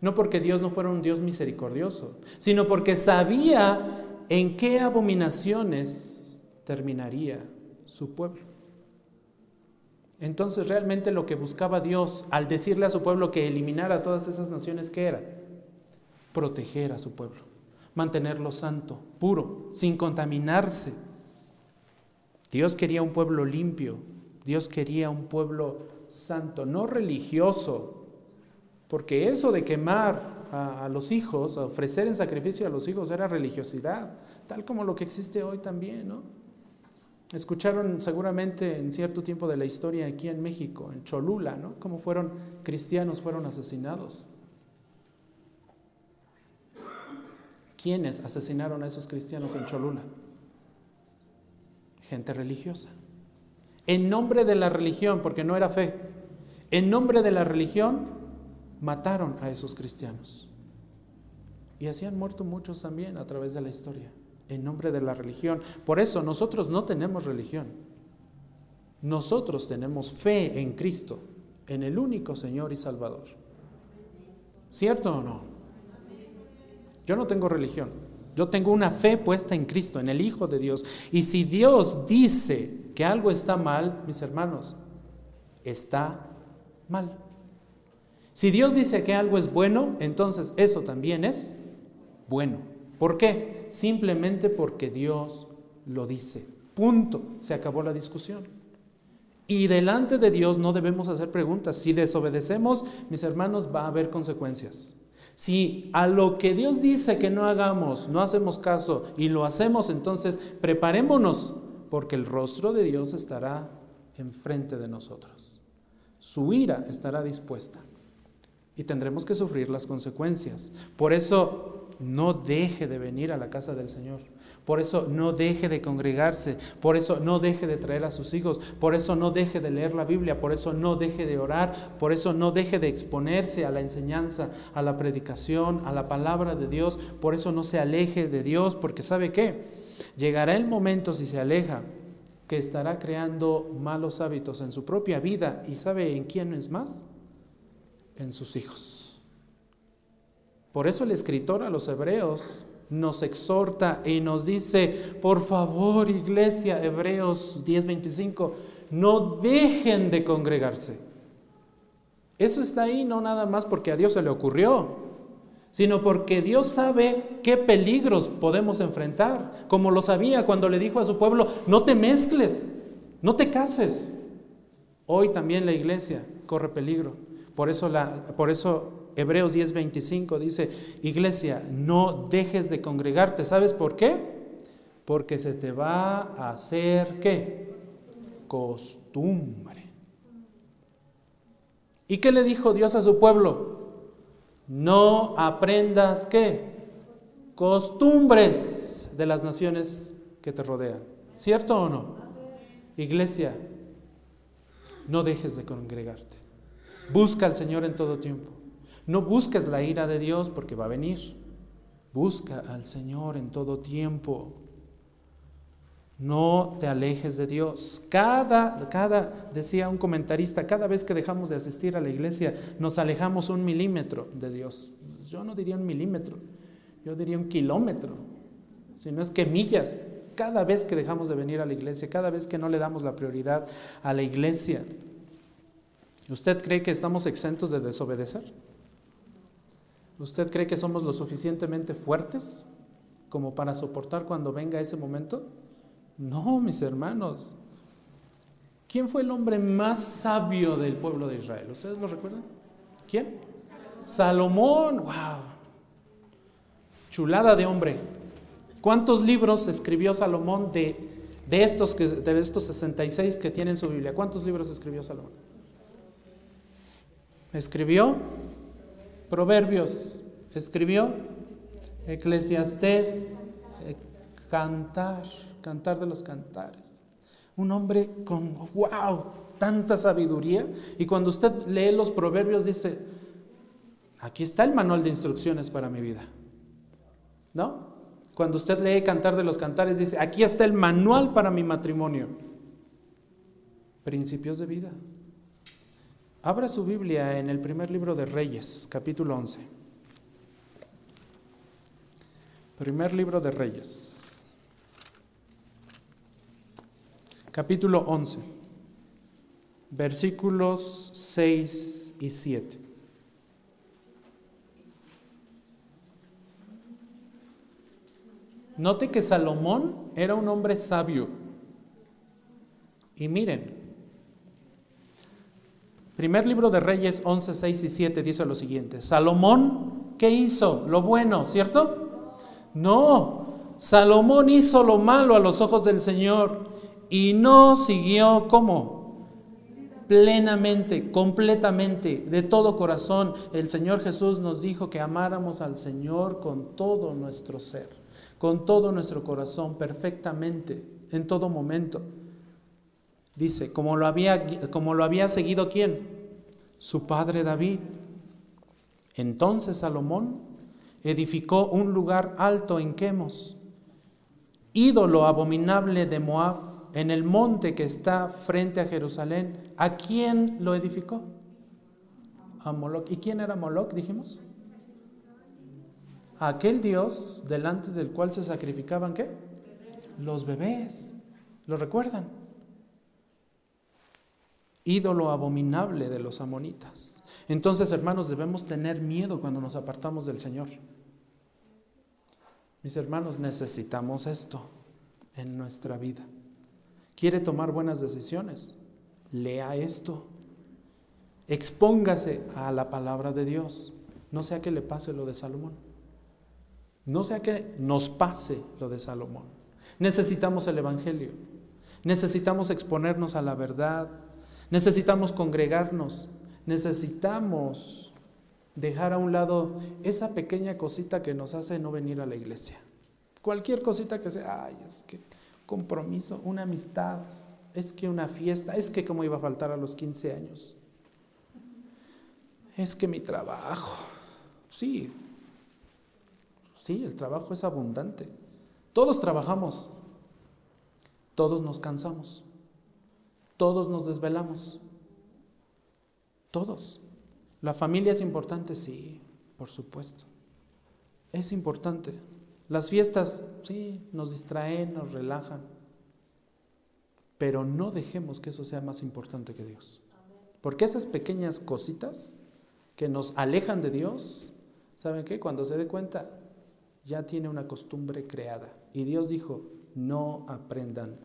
[0.00, 7.38] no porque Dios no fuera un Dios misericordioso, sino porque sabía en qué abominaciones terminaría
[7.84, 8.47] su pueblo.
[10.20, 14.50] Entonces realmente lo que buscaba Dios al decirle a su pueblo que eliminara todas esas
[14.50, 15.22] naciones, ¿qué era?
[16.32, 17.42] Proteger a su pueblo,
[17.94, 20.92] mantenerlo santo, puro, sin contaminarse.
[22.50, 23.98] Dios quería un pueblo limpio,
[24.44, 28.06] Dios quería un pueblo santo, no religioso,
[28.88, 34.14] porque eso de quemar a, los hijos, ofrecer en sacrificio a los hijos era religiosidad,
[34.46, 36.37] tal como lo que existe hoy también, ¿no?
[37.32, 41.74] Escucharon seguramente en cierto tiempo de la historia aquí en México, en Cholula, ¿no?
[41.78, 44.24] Cómo fueron cristianos fueron asesinados.
[47.76, 50.02] ¿Quiénes asesinaron a esos cristianos en Cholula?
[52.02, 52.88] Gente religiosa.
[53.86, 55.94] En nombre de la religión, porque no era fe,
[56.70, 58.06] en nombre de la religión
[58.80, 60.48] mataron a esos cristianos.
[61.78, 64.10] Y así han muerto muchos también a través de la historia
[64.48, 65.60] en nombre de la religión.
[65.84, 67.66] Por eso nosotros no tenemos religión.
[69.02, 71.20] Nosotros tenemos fe en Cristo,
[71.66, 73.24] en el único Señor y Salvador.
[74.68, 75.40] ¿Cierto o no?
[77.06, 77.90] Yo no tengo religión.
[78.36, 80.84] Yo tengo una fe puesta en Cristo, en el Hijo de Dios.
[81.10, 84.76] Y si Dios dice que algo está mal, mis hermanos,
[85.64, 86.28] está
[86.88, 87.18] mal.
[88.32, 91.56] Si Dios dice que algo es bueno, entonces eso también es
[92.28, 92.77] bueno.
[92.98, 93.66] ¿Por qué?
[93.68, 95.46] Simplemente porque Dios
[95.86, 96.46] lo dice.
[96.74, 97.22] Punto.
[97.40, 98.44] Se acabó la discusión.
[99.46, 101.76] Y delante de Dios no debemos hacer preguntas.
[101.76, 104.94] Si desobedecemos, mis hermanos, va a haber consecuencias.
[105.34, 109.88] Si a lo que Dios dice que no hagamos, no hacemos caso y lo hacemos,
[109.88, 111.54] entonces preparémonos,
[111.90, 113.70] porque el rostro de Dios estará
[114.16, 115.60] enfrente de nosotros.
[116.18, 117.78] Su ira estará dispuesta
[118.76, 120.72] y tendremos que sufrir las consecuencias.
[120.96, 124.20] Por eso no deje de venir a la casa del Señor.
[124.64, 126.56] Por eso no deje de congregarse.
[126.80, 128.58] Por eso no deje de traer a sus hijos.
[128.78, 130.40] Por eso no deje de leer la Biblia.
[130.40, 131.96] Por eso no deje de orar.
[131.98, 136.54] Por eso no deje de exponerse a la enseñanza, a la predicación, a la palabra
[136.54, 136.98] de Dios.
[137.20, 138.76] Por eso no se aleje de Dios.
[138.76, 139.64] Porque ¿sabe qué?
[140.16, 141.82] Llegará el momento si se aleja
[142.46, 145.62] que estará creando malos hábitos en su propia vida.
[145.68, 147.08] ¿Y sabe en quién es más?
[148.16, 148.97] En sus hijos.
[150.72, 156.82] Por eso el escritor a los hebreos nos exhorta y nos dice, por favor iglesia,
[156.82, 158.52] Hebreos 10:25,
[158.90, 160.98] no dejen de congregarse.
[162.38, 165.08] Eso está ahí no nada más porque a Dios se le ocurrió,
[165.70, 171.04] sino porque Dios sabe qué peligros podemos enfrentar, como lo sabía cuando le dijo a
[171.04, 172.64] su pueblo, no te mezcles,
[173.20, 174.14] no te cases.
[175.06, 177.16] Hoy también la iglesia corre peligro.
[177.54, 180.70] Por eso, la, por eso Hebreos 10:25 dice,
[181.02, 183.44] iglesia, no dejes de congregarte.
[183.44, 184.16] ¿Sabes por qué?
[185.04, 187.74] Porque se te va a hacer qué?
[188.46, 189.90] Costumbre.
[192.06, 193.88] ¿Y qué le dijo Dios a su pueblo?
[194.68, 196.76] No aprendas qué?
[197.56, 201.02] Costumbres de las naciones que te rodean.
[201.34, 202.14] ¿Cierto o no?
[202.96, 203.56] Iglesia,
[205.08, 206.36] no dejes de congregarte.
[207.12, 208.57] Busca al Señor en todo tiempo.
[209.08, 211.34] No busques la ira de Dios porque va a venir.
[212.12, 214.52] Busca al Señor en todo tiempo.
[216.18, 218.02] No te alejes de Dios.
[218.10, 222.98] Cada, cada, decía un comentarista, cada vez que dejamos de asistir a la iglesia, nos
[222.98, 224.92] alejamos un milímetro de Dios.
[225.26, 226.36] Yo no diría un milímetro,
[227.02, 228.14] yo diría un kilómetro,
[228.98, 230.06] si no es que millas.
[230.34, 233.02] Cada vez que dejamos de venir a la iglesia, cada vez que no le damos
[233.02, 233.66] la prioridad
[234.02, 234.84] a la iglesia,
[236.28, 238.52] ¿usted cree que estamos exentos de desobedecer?
[240.18, 242.66] ¿Usted cree que somos lo suficientemente fuertes
[243.28, 245.46] como para soportar cuando venga ese momento?
[246.16, 247.52] No, mis hermanos.
[248.88, 251.70] ¿Quién fue el hombre más sabio del pueblo de Israel?
[251.70, 252.42] ¿Ustedes lo recuerdan?
[253.08, 253.36] ¿Quién?
[254.04, 254.98] Salomón.
[254.98, 255.42] ¡Wow!
[257.10, 257.96] Chulada de hombre.
[258.80, 260.96] ¿Cuántos libros escribió Salomón de,
[261.48, 264.14] de, estos, de estos 66 que tienen su Biblia?
[264.14, 265.32] ¿Cuántos libros escribió Salomón?
[267.52, 268.16] Escribió
[269.28, 270.20] Proverbios
[270.54, 271.14] escribió,
[272.06, 273.40] Eclesiastés
[274.48, 275.24] cantar,
[275.60, 277.06] cantar de los cantares.
[277.56, 279.24] Un hombre con, wow,
[279.58, 280.66] tanta sabiduría.
[280.98, 282.98] Y cuando usted lee los proverbios dice,
[284.20, 286.26] aquí está el manual de instrucciones para mi vida.
[287.54, 287.88] ¿No?
[288.34, 292.28] Cuando usted lee Cantar de los Cantares dice, aquí está el manual para mi matrimonio.
[294.04, 294.92] Principios de vida.
[296.42, 299.58] Abra su Biblia en el primer libro de Reyes, capítulo 11.
[302.78, 304.46] Primer libro de Reyes,
[307.50, 308.38] capítulo 11,
[309.90, 312.78] versículos 6 y 7.
[318.76, 321.28] Note que Salomón era un hombre sabio.
[323.16, 323.77] Y miren,
[326.18, 329.00] primer libro de Reyes 11, 6 y 7 dice lo siguiente.
[329.00, 330.84] Salomón, ¿qué hizo?
[330.88, 332.32] Lo bueno, ¿cierto?
[332.74, 333.46] No,
[333.76, 336.70] Salomón hizo lo malo a los ojos del Señor
[337.08, 339.28] y no siguió como
[340.08, 343.34] plenamente, completamente, de todo corazón.
[343.52, 348.08] El Señor Jesús nos dijo que amáramos al Señor con todo nuestro ser
[348.38, 352.00] con todo nuestro corazón, perfectamente, en todo momento.
[353.38, 356.08] Dice, como lo había, como lo había seguido quién?
[356.78, 357.78] Su padre David.
[359.14, 360.40] Entonces Salomón
[361.04, 363.56] edificó un lugar alto en Quemos,
[364.72, 366.56] ídolo abominable de Moab,
[366.94, 369.72] en el monte que está frente a Jerusalén.
[369.76, 371.22] ¿A quién lo edificó?
[372.60, 373.08] A Moloch.
[373.08, 374.40] ¿Y quién era Moloch, dijimos?
[376.40, 379.28] aquel Dios delante del cual se sacrificaban qué?
[380.20, 381.22] Los bebés.
[381.66, 382.37] ¿Lo recuerdan?
[384.88, 387.22] Ídolo abominable de los amonitas.
[387.46, 390.68] Entonces, hermanos, debemos tener miedo cuando nos apartamos del Señor.
[392.82, 394.70] Mis hermanos, necesitamos esto
[395.36, 396.24] en nuestra vida.
[397.16, 398.76] ¿Quiere tomar buenas decisiones?
[399.30, 400.24] Lea esto.
[401.48, 403.92] Expóngase a la palabra de Dios.
[404.30, 405.74] No sea que le pase lo de Salomón.
[407.04, 409.44] No sea que nos pase lo de Salomón.
[409.98, 411.32] Necesitamos el Evangelio.
[412.04, 414.08] Necesitamos exponernos a la verdad.
[414.70, 416.28] Necesitamos congregarnos.
[416.66, 418.12] Necesitamos
[418.74, 422.78] dejar a un lado esa pequeña cosita que nos hace no venir a la iglesia.
[423.42, 425.20] Cualquier cosita que sea, ay, es que
[425.66, 427.20] compromiso, una amistad,
[427.74, 430.76] es que una fiesta, es que como iba a faltar a los 15 años.
[432.76, 434.04] Es que mi trabajo.
[434.70, 435.10] Sí,
[436.78, 438.26] Sí, el trabajo es abundante.
[438.94, 439.88] Todos trabajamos,
[441.34, 442.44] todos nos cansamos,
[443.58, 444.80] todos nos desvelamos,
[446.50, 447.02] todos.
[447.60, 448.74] ¿La familia es importante?
[448.74, 449.20] Sí,
[449.58, 450.24] por supuesto.
[451.32, 452.18] Es importante.
[452.68, 455.60] Las fiestas, sí, nos distraen, nos relajan.
[457.36, 460.00] Pero no dejemos que eso sea más importante que Dios.
[460.60, 462.34] Porque esas pequeñas cositas
[462.94, 464.52] que nos alejan de Dios,
[464.94, 465.40] ¿saben qué?
[465.40, 466.30] Cuando se dé cuenta,
[467.04, 468.72] ya tiene una costumbre creada.
[468.92, 469.62] Y Dios dijo,
[469.96, 471.18] no aprendan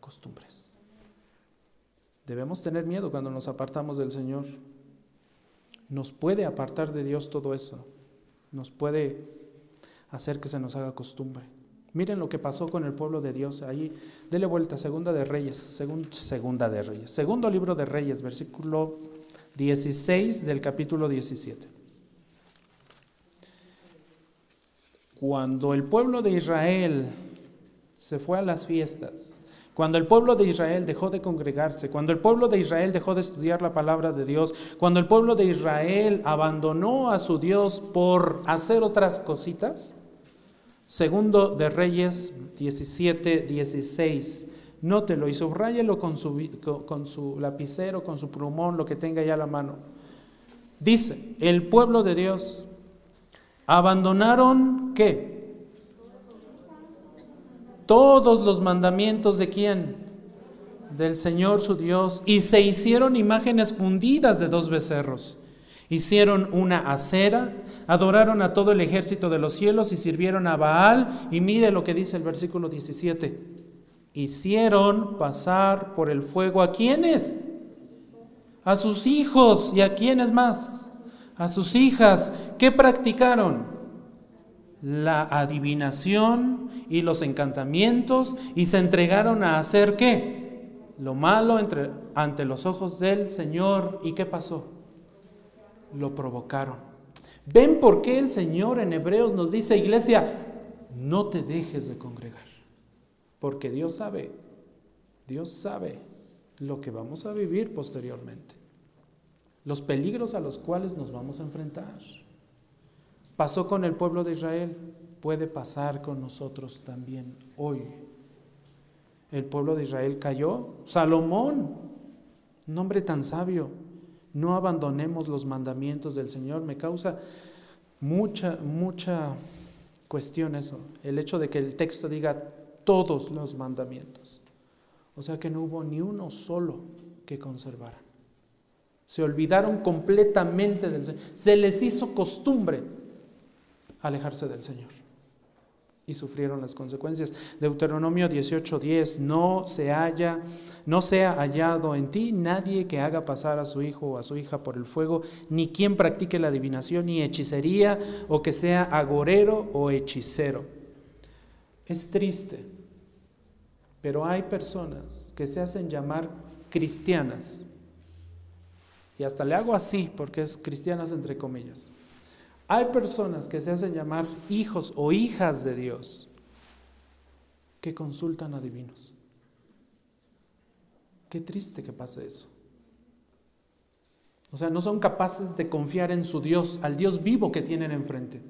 [0.00, 0.73] costumbres.
[2.26, 4.46] Debemos tener miedo cuando nos apartamos del Señor.
[5.88, 7.84] Nos puede apartar de Dios todo eso.
[8.52, 9.28] Nos puede
[10.10, 11.44] hacer que se nos haga costumbre.
[11.92, 13.62] Miren lo que pasó con el pueblo de Dios.
[13.62, 13.92] Ahí,
[14.30, 17.10] dele vuelta, segunda de Reyes, segunda de Reyes.
[17.10, 18.98] Segundo libro de Reyes, versículo
[19.56, 21.74] 16 del capítulo 17.
[25.26, 27.06] cuando el pueblo de Israel
[27.96, 29.40] se fue a las fiestas,
[29.74, 33.20] cuando el pueblo de Israel dejó de congregarse, cuando el pueblo de Israel dejó de
[33.20, 38.42] estudiar la palabra de Dios, cuando el pueblo de Israel abandonó a su Dios por
[38.46, 39.94] hacer otras cositas,
[40.84, 44.48] segundo de Reyes 17, 16,
[44.82, 46.50] nótelo y subráyelo con su,
[46.86, 49.76] con su lapicero, con su plumón, lo que tenga ya a la mano.
[50.78, 52.68] Dice, el pueblo de Dios
[53.66, 55.33] Abandonaron qué?
[57.86, 59.96] Todos los mandamientos de quién?
[60.96, 62.22] Del Señor su Dios.
[62.26, 65.38] Y se hicieron imágenes fundidas de dos becerros.
[65.88, 67.54] Hicieron una acera,
[67.86, 71.28] adoraron a todo el ejército de los cielos y sirvieron a Baal.
[71.30, 73.38] Y mire lo que dice el versículo 17.
[74.14, 77.40] Hicieron pasar por el fuego a quienes?
[78.64, 80.84] A sus hijos y a quienes más?
[81.36, 82.32] a sus hijas.
[82.58, 83.73] ¿Qué practicaron?
[84.84, 90.92] La adivinación y los encantamientos y se entregaron a hacer qué?
[90.98, 94.00] Lo malo entre, ante los ojos del Señor.
[94.04, 94.66] ¿Y qué pasó?
[95.92, 96.76] Lo provocaron.
[97.46, 100.34] ¿Ven por qué el Señor en Hebreos nos dice, iglesia,
[100.94, 102.44] no te dejes de congregar?
[103.44, 104.32] porque Dios sabe,
[105.28, 105.98] Dios sabe
[106.60, 108.54] lo que vamos a vivir posteriormente,
[109.66, 112.00] los peligros a los cuales nos vamos a enfrentar.
[113.36, 114.76] Pasó con el pueblo de Israel,
[115.20, 117.82] puede pasar con nosotros también hoy.
[119.30, 120.76] El pueblo de Israel cayó.
[120.84, 121.76] Salomón,
[122.66, 123.70] un hombre tan sabio,
[124.32, 126.62] no abandonemos los mandamientos del Señor.
[126.62, 127.18] Me causa
[128.00, 129.34] mucha, mucha
[130.08, 132.40] cuestión eso, el hecho de que el texto diga
[132.84, 134.40] todos los mandamientos.
[135.16, 136.80] O sea que no hubo ni uno solo
[137.24, 138.00] que conservara.
[139.04, 141.20] Se olvidaron completamente del Señor.
[141.32, 142.82] Se les hizo costumbre
[144.04, 144.90] alejarse del Señor.
[146.06, 147.32] Y sufrieron las consecuencias.
[147.58, 150.42] Deuteronomio 18:10, no se haya,
[150.84, 154.36] no sea hallado en ti nadie que haga pasar a su hijo o a su
[154.36, 157.98] hija por el fuego, ni quien practique la adivinación, ni hechicería,
[158.28, 160.66] o que sea agorero o hechicero.
[161.86, 162.66] Es triste,
[164.02, 166.28] pero hay personas que se hacen llamar
[166.68, 167.64] cristianas.
[169.18, 171.90] Y hasta le hago así porque es cristianas entre comillas
[172.68, 176.28] hay personas que se hacen llamar hijos o hijas de Dios
[177.80, 179.12] que consultan a divinos.
[181.28, 182.46] Qué triste que pase eso.
[184.50, 187.90] O sea, no son capaces de confiar en su Dios, al Dios vivo que tienen
[187.90, 188.40] enfrente.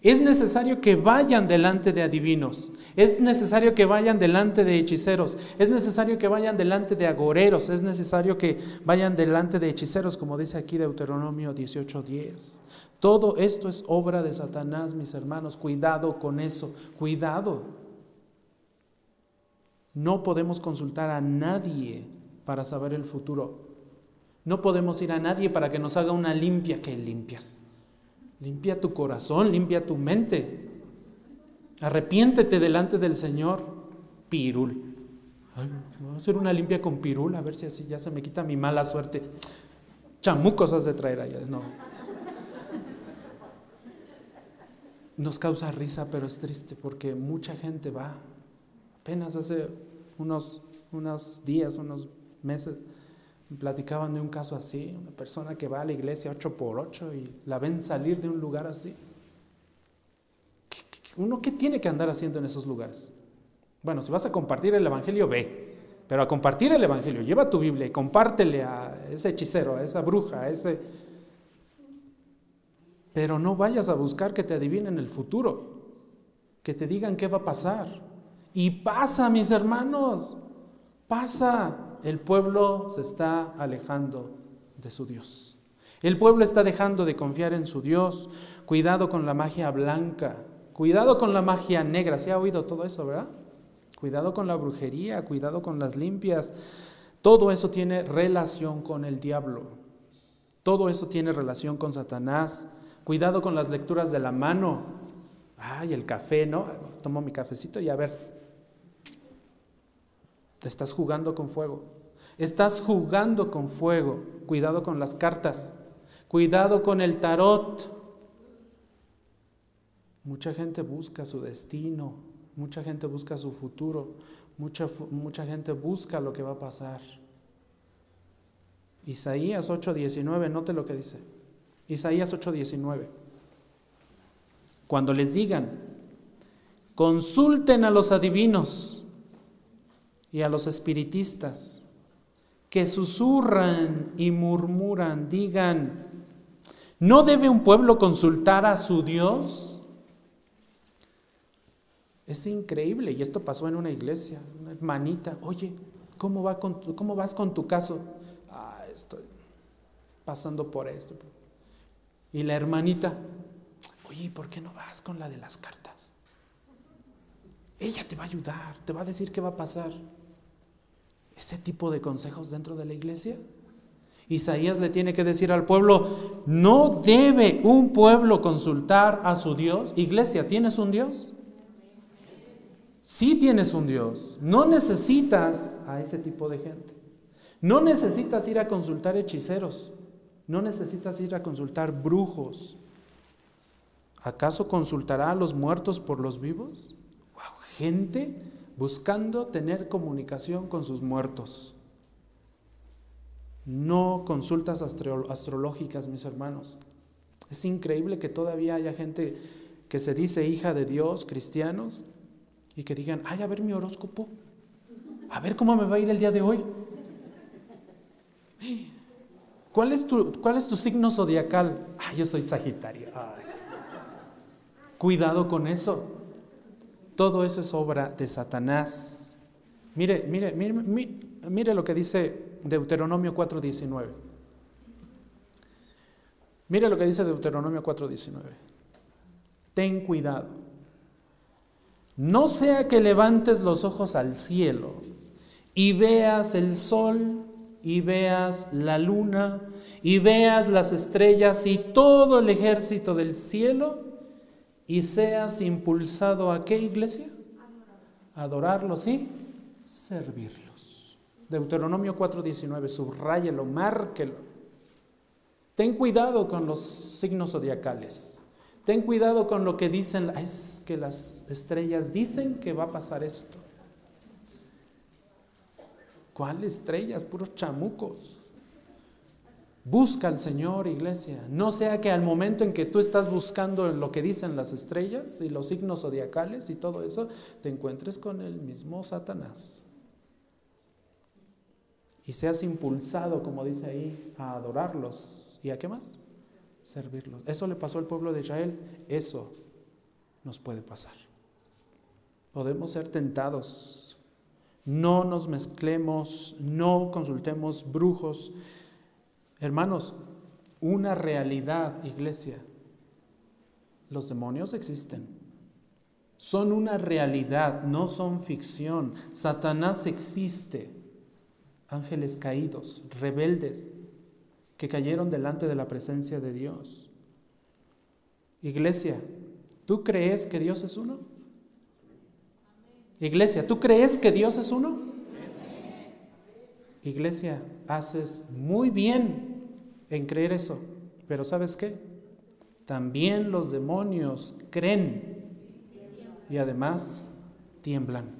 [0.00, 5.70] Es necesario que vayan delante de adivinos, es necesario que vayan delante de hechiceros, es
[5.70, 10.58] necesario que vayan delante de agoreros, es necesario que vayan delante de hechiceros, como dice
[10.58, 12.58] aquí Deuteronomio 18:10.
[13.04, 15.58] Todo esto es obra de Satanás, mis hermanos.
[15.58, 17.60] Cuidado con eso, cuidado.
[19.92, 22.08] No podemos consultar a nadie
[22.46, 23.58] para saber el futuro.
[24.46, 26.80] No podemos ir a nadie para que nos haga una limpia.
[26.80, 27.58] ¿Qué limpias?
[28.40, 30.70] Limpia tu corazón, limpia tu mente.
[31.82, 33.66] Arrepiéntete delante del Señor.
[34.30, 34.94] Pirul.
[36.00, 38.42] voy a hacer una limpia con pirul, a ver si así ya se me quita
[38.42, 39.20] mi mala suerte.
[40.22, 41.40] Chamucos has de traer allá.
[41.46, 41.60] No
[45.16, 48.16] nos causa risa, pero es triste porque mucha gente va.
[49.00, 49.68] Apenas hace
[50.18, 50.62] unos,
[50.92, 52.08] unos días, unos
[52.42, 52.82] meses,
[53.58, 57.14] platicaban de un caso así, una persona que va a la iglesia ocho por ocho
[57.14, 58.96] y la ven salir de un lugar así.
[61.16, 63.12] ¿Uno qué tiene que andar haciendo en esos lugares?
[63.82, 65.74] Bueno, si vas a compartir el Evangelio, ve.
[66.08, 70.02] Pero a compartir el Evangelio, lleva tu Biblia y compártele a ese hechicero, a esa
[70.02, 70.78] bruja, a ese
[73.14, 75.84] pero no vayas a buscar que te adivinen el futuro,
[76.64, 78.02] que te digan qué va a pasar.
[78.52, 80.36] Y pasa, mis hermanos,
[81.06, 81.78] pasa.
[82.02, 84.36] El pueblo se está alejando
[84.76, 85.56] de su Dios.
[86.02, 88.28] El pueblo está dejando de confiar en su Dios.
[88.66, 90.44] Cuidado con la magia blanca.
[90.72, 92.18] Cuidado con la magia negra.
[92.18, 93.28] ¿Se ha oído todo eso, verdad?
[94.00, 96.52] Cuidado con la brujería, cuidado con las limpias.
[97.22, 99.62] Todo eso tiene relación con el diablo.
[100.64, 102.66] Todo eso tiene relación con Satanás.
[103.04, 104.82] Cuidado con las lecturas de la mano.
[105.58, 106.66] Ay, el café, ¿no?
[107.02, 108.34] Tomo mi cafecito y a ver.
[110.58, 111.84] Te estás jugando con fuego.
[112.38, 114.24] Estás jugando con fuego.
[114.46, 115.74] Cuidado con las cartas.
[116.28, 117.92] Cuidado con el tarot.
[120.24, 122.14] Mucha gente busca su destino.
[122.56, 124.14] Mucha gente busca su futuro.
[124.56, 127.00] Mucha, mucha gente busca lo que va a pasar.
[129.04, 131.33] Isaías 8:19, note lo que dice.
[131.88, 133.08] Isaías 8:19.
[134.86, 135.70] Cuando les digan,
[136.94, 139.04] consulten a los adivinos
[140.30, 141.82] y a los espiritistas
[142.70, 146.06] que susurran y murmuran, digan,
[146.98, 149.80] ¿no debe un pueblo consultar a su Dios?
[152.26, 155.72] Es increíble, y esto pasó en una iglesia, una hermanita, oye,
[156.18, 156.44] ¿cómo,
[156.96, 158.00] cómo vas con tu caso?
[158.50, 159.22] Ah, estoy
[160.24, 161.14] pasando por esto.
[162.34, 163.16] Y la hermanita,
[164.10, 166.10] oye, ¿por qué no vas con la de las cartas?
[167.78, 169.92] Ella te va a ayudar, te va a decir qué va a pasar.
[171.36, 173.36] Ese tipo de consejos dentro de la iglesia.
[174.28, 179.92] Isaías le tiene que decir al pueblo, no debe un pueblo consultar a su Dios.
[179.94, 181.34] Iglesia, ¿tienes un Dios?
[183.00, 184.38] Sí tienes un Dios.
[184.40, 186.94] No necesitas a ese tipo de gente.
[187.60, 189.92] No necesitas ir a consultar hechiceros.
[190.46, 192.76] No necesitas ir a consultar brujos.
[194.22, 196.94] ¿Acaso consultará a los muertos por los vivos?
[197.76, 198.34] gente
[198.76, 201.74] buscando tener comunicación con sus muertos.
[203.64, 206.78] No consultas astrológicas, mis hermanos.
[207.50, 209.38] Es increíble que todavía haya gente
[209.88, 212.04] que se dice hija de Dios, cristianos,
[212.76, 214.28] y que digan, ay, a ver mi horóscopo,
[215.30, 216.64] a ver cómo me va a ir el día de hoy.
[219.74, 221.84] ¿Cuál es tu, cuál es tu signo zodiacal?
[221.98, 223.08] Ay, yo soy Sagitario.
[224.98, 226.12] Cuidado con eso.
[227.16, 229.36] Todo eso es obra de Satanás.
[229.96, 230.74] Mire, mire, mire,
[231.50, 234.06] mire, lo que dice Deuteronomio 4.19.
[236.68, 238.42] Mire lo que dice Deuteronomio 4.19.
[239.74, 240.50] Ten cuidado.
[242.16, 245.02] No sea que levantes los ojos al cielo
[245.74, 247.43] y veas el sol
[247.84, 249.60] y veas la luna
[250.02, 254.00] y veas las estrellas y todo el ejército del cielo
[254.86, 257.26] y seas impulsado a qué iglesia?
[258.34, 259.28] Adorarlos y
[259.84, 261.18] servirlos.
[261.48, 264.34] Deuteronomio 4:19, subrayelo, márquelo.
[265.74, 268.42] Ten cuidado con los signos zodiacales.
[268.84, 273.24] Ten cuidado con lo que dicen, es que las estrellas dicen que va a pasar
[273.24, 273.63] esto.
[276.34, 277.24] ¿Cuáles estrellas?
[277.24, 278.38] Puros chamucos.
[279.84, 281.46] Busca al Señor, iglesia.
[281.50, 285.40] No sea que al momento en que tú estás buscando lo que dicen las estrellas
[285.40, 287.28] y los signos zodiacales y todo eso,
[287.62, 289.86] te encuentres con el mismo Satanás.
[292.26, 295.60] Y seas impulsado, como dice ahí, a adorarlos.
[295.62, 296.18] ¿Y a qué más?
[296.82, 297.42] Servirlos.
[297.46, 298.78] Eso le pasó al pueblo de Israel.
[299.08, 299.52] Eso
[300.42, 301.14] nos puede pasar.
[302.52, 304.03] Podemos ser tentados.
[304.84, 308.52] No nos mezclemos, no consultemos brujos
[309.64, 310.12] Hermanos,
[310.80, 312.62] una realidad, iglesia.
[314.10, 315.26] Los demonios existen.
[316.36, 319.14] Son una realidad, no son ficción.
[319.32, 320.90] Satanás existe.
[321.88, 323.92] Ángeles caídos, rebeldes,
[324.76, 327.10] que cayeron delante de la presencia de Dios.
[328.60, 329.18] Iglesia,
[329.86, 331.20] ¿tú crees que Dios es uno?
[333.20, 335.14] Iglesia, ¿tú crees que Dios es uno?
[337.02, 339.62] Iglesia, haces muy bien
[340.10, 340.80] en creer eso.
[341.26, 341.98] Pero ¿sabes qué?
[342.86, 345.44] También los demonios creen
[346.50, 347.26] y además
[347.82, 348.30] tiemblan.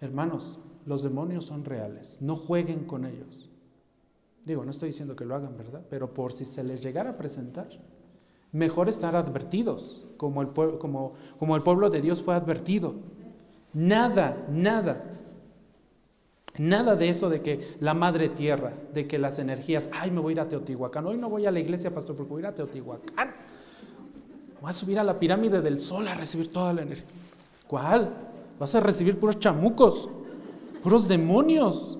[0.00, 3.50] Hermanos, los demonios son reales, no jueguen con ellos.
[4.44, 5.84] Digo, no estoy diciendo que lo hagan, ¿verdad?
[5.90, 7.68] Pero por si se les llegara a presentar,
[8.52, 12.94] mejor estar advertidos, como el, como, como el pueblo de Dios fue advertido.
[13.72, 15.10] Nada, nada
[16.58, 20.32] Nada de eso de que la madre tierra, de que las energías, ay, me voy
[20.32, 22.46] a ir a Teotihuacán, hoy no voy a la iglesia, pastor, porque voy a ir
[22.48, 23.32] a Teotihuacán.
[24.60, 27.06] Voy a subir a la pirámide del sol a recibir toda la energía.
[27.66, 28.12] ¿Cuál?
[28.58, 30.08] Vas a recibir puros chamucos,
[30.82, 31.96] puros demonios.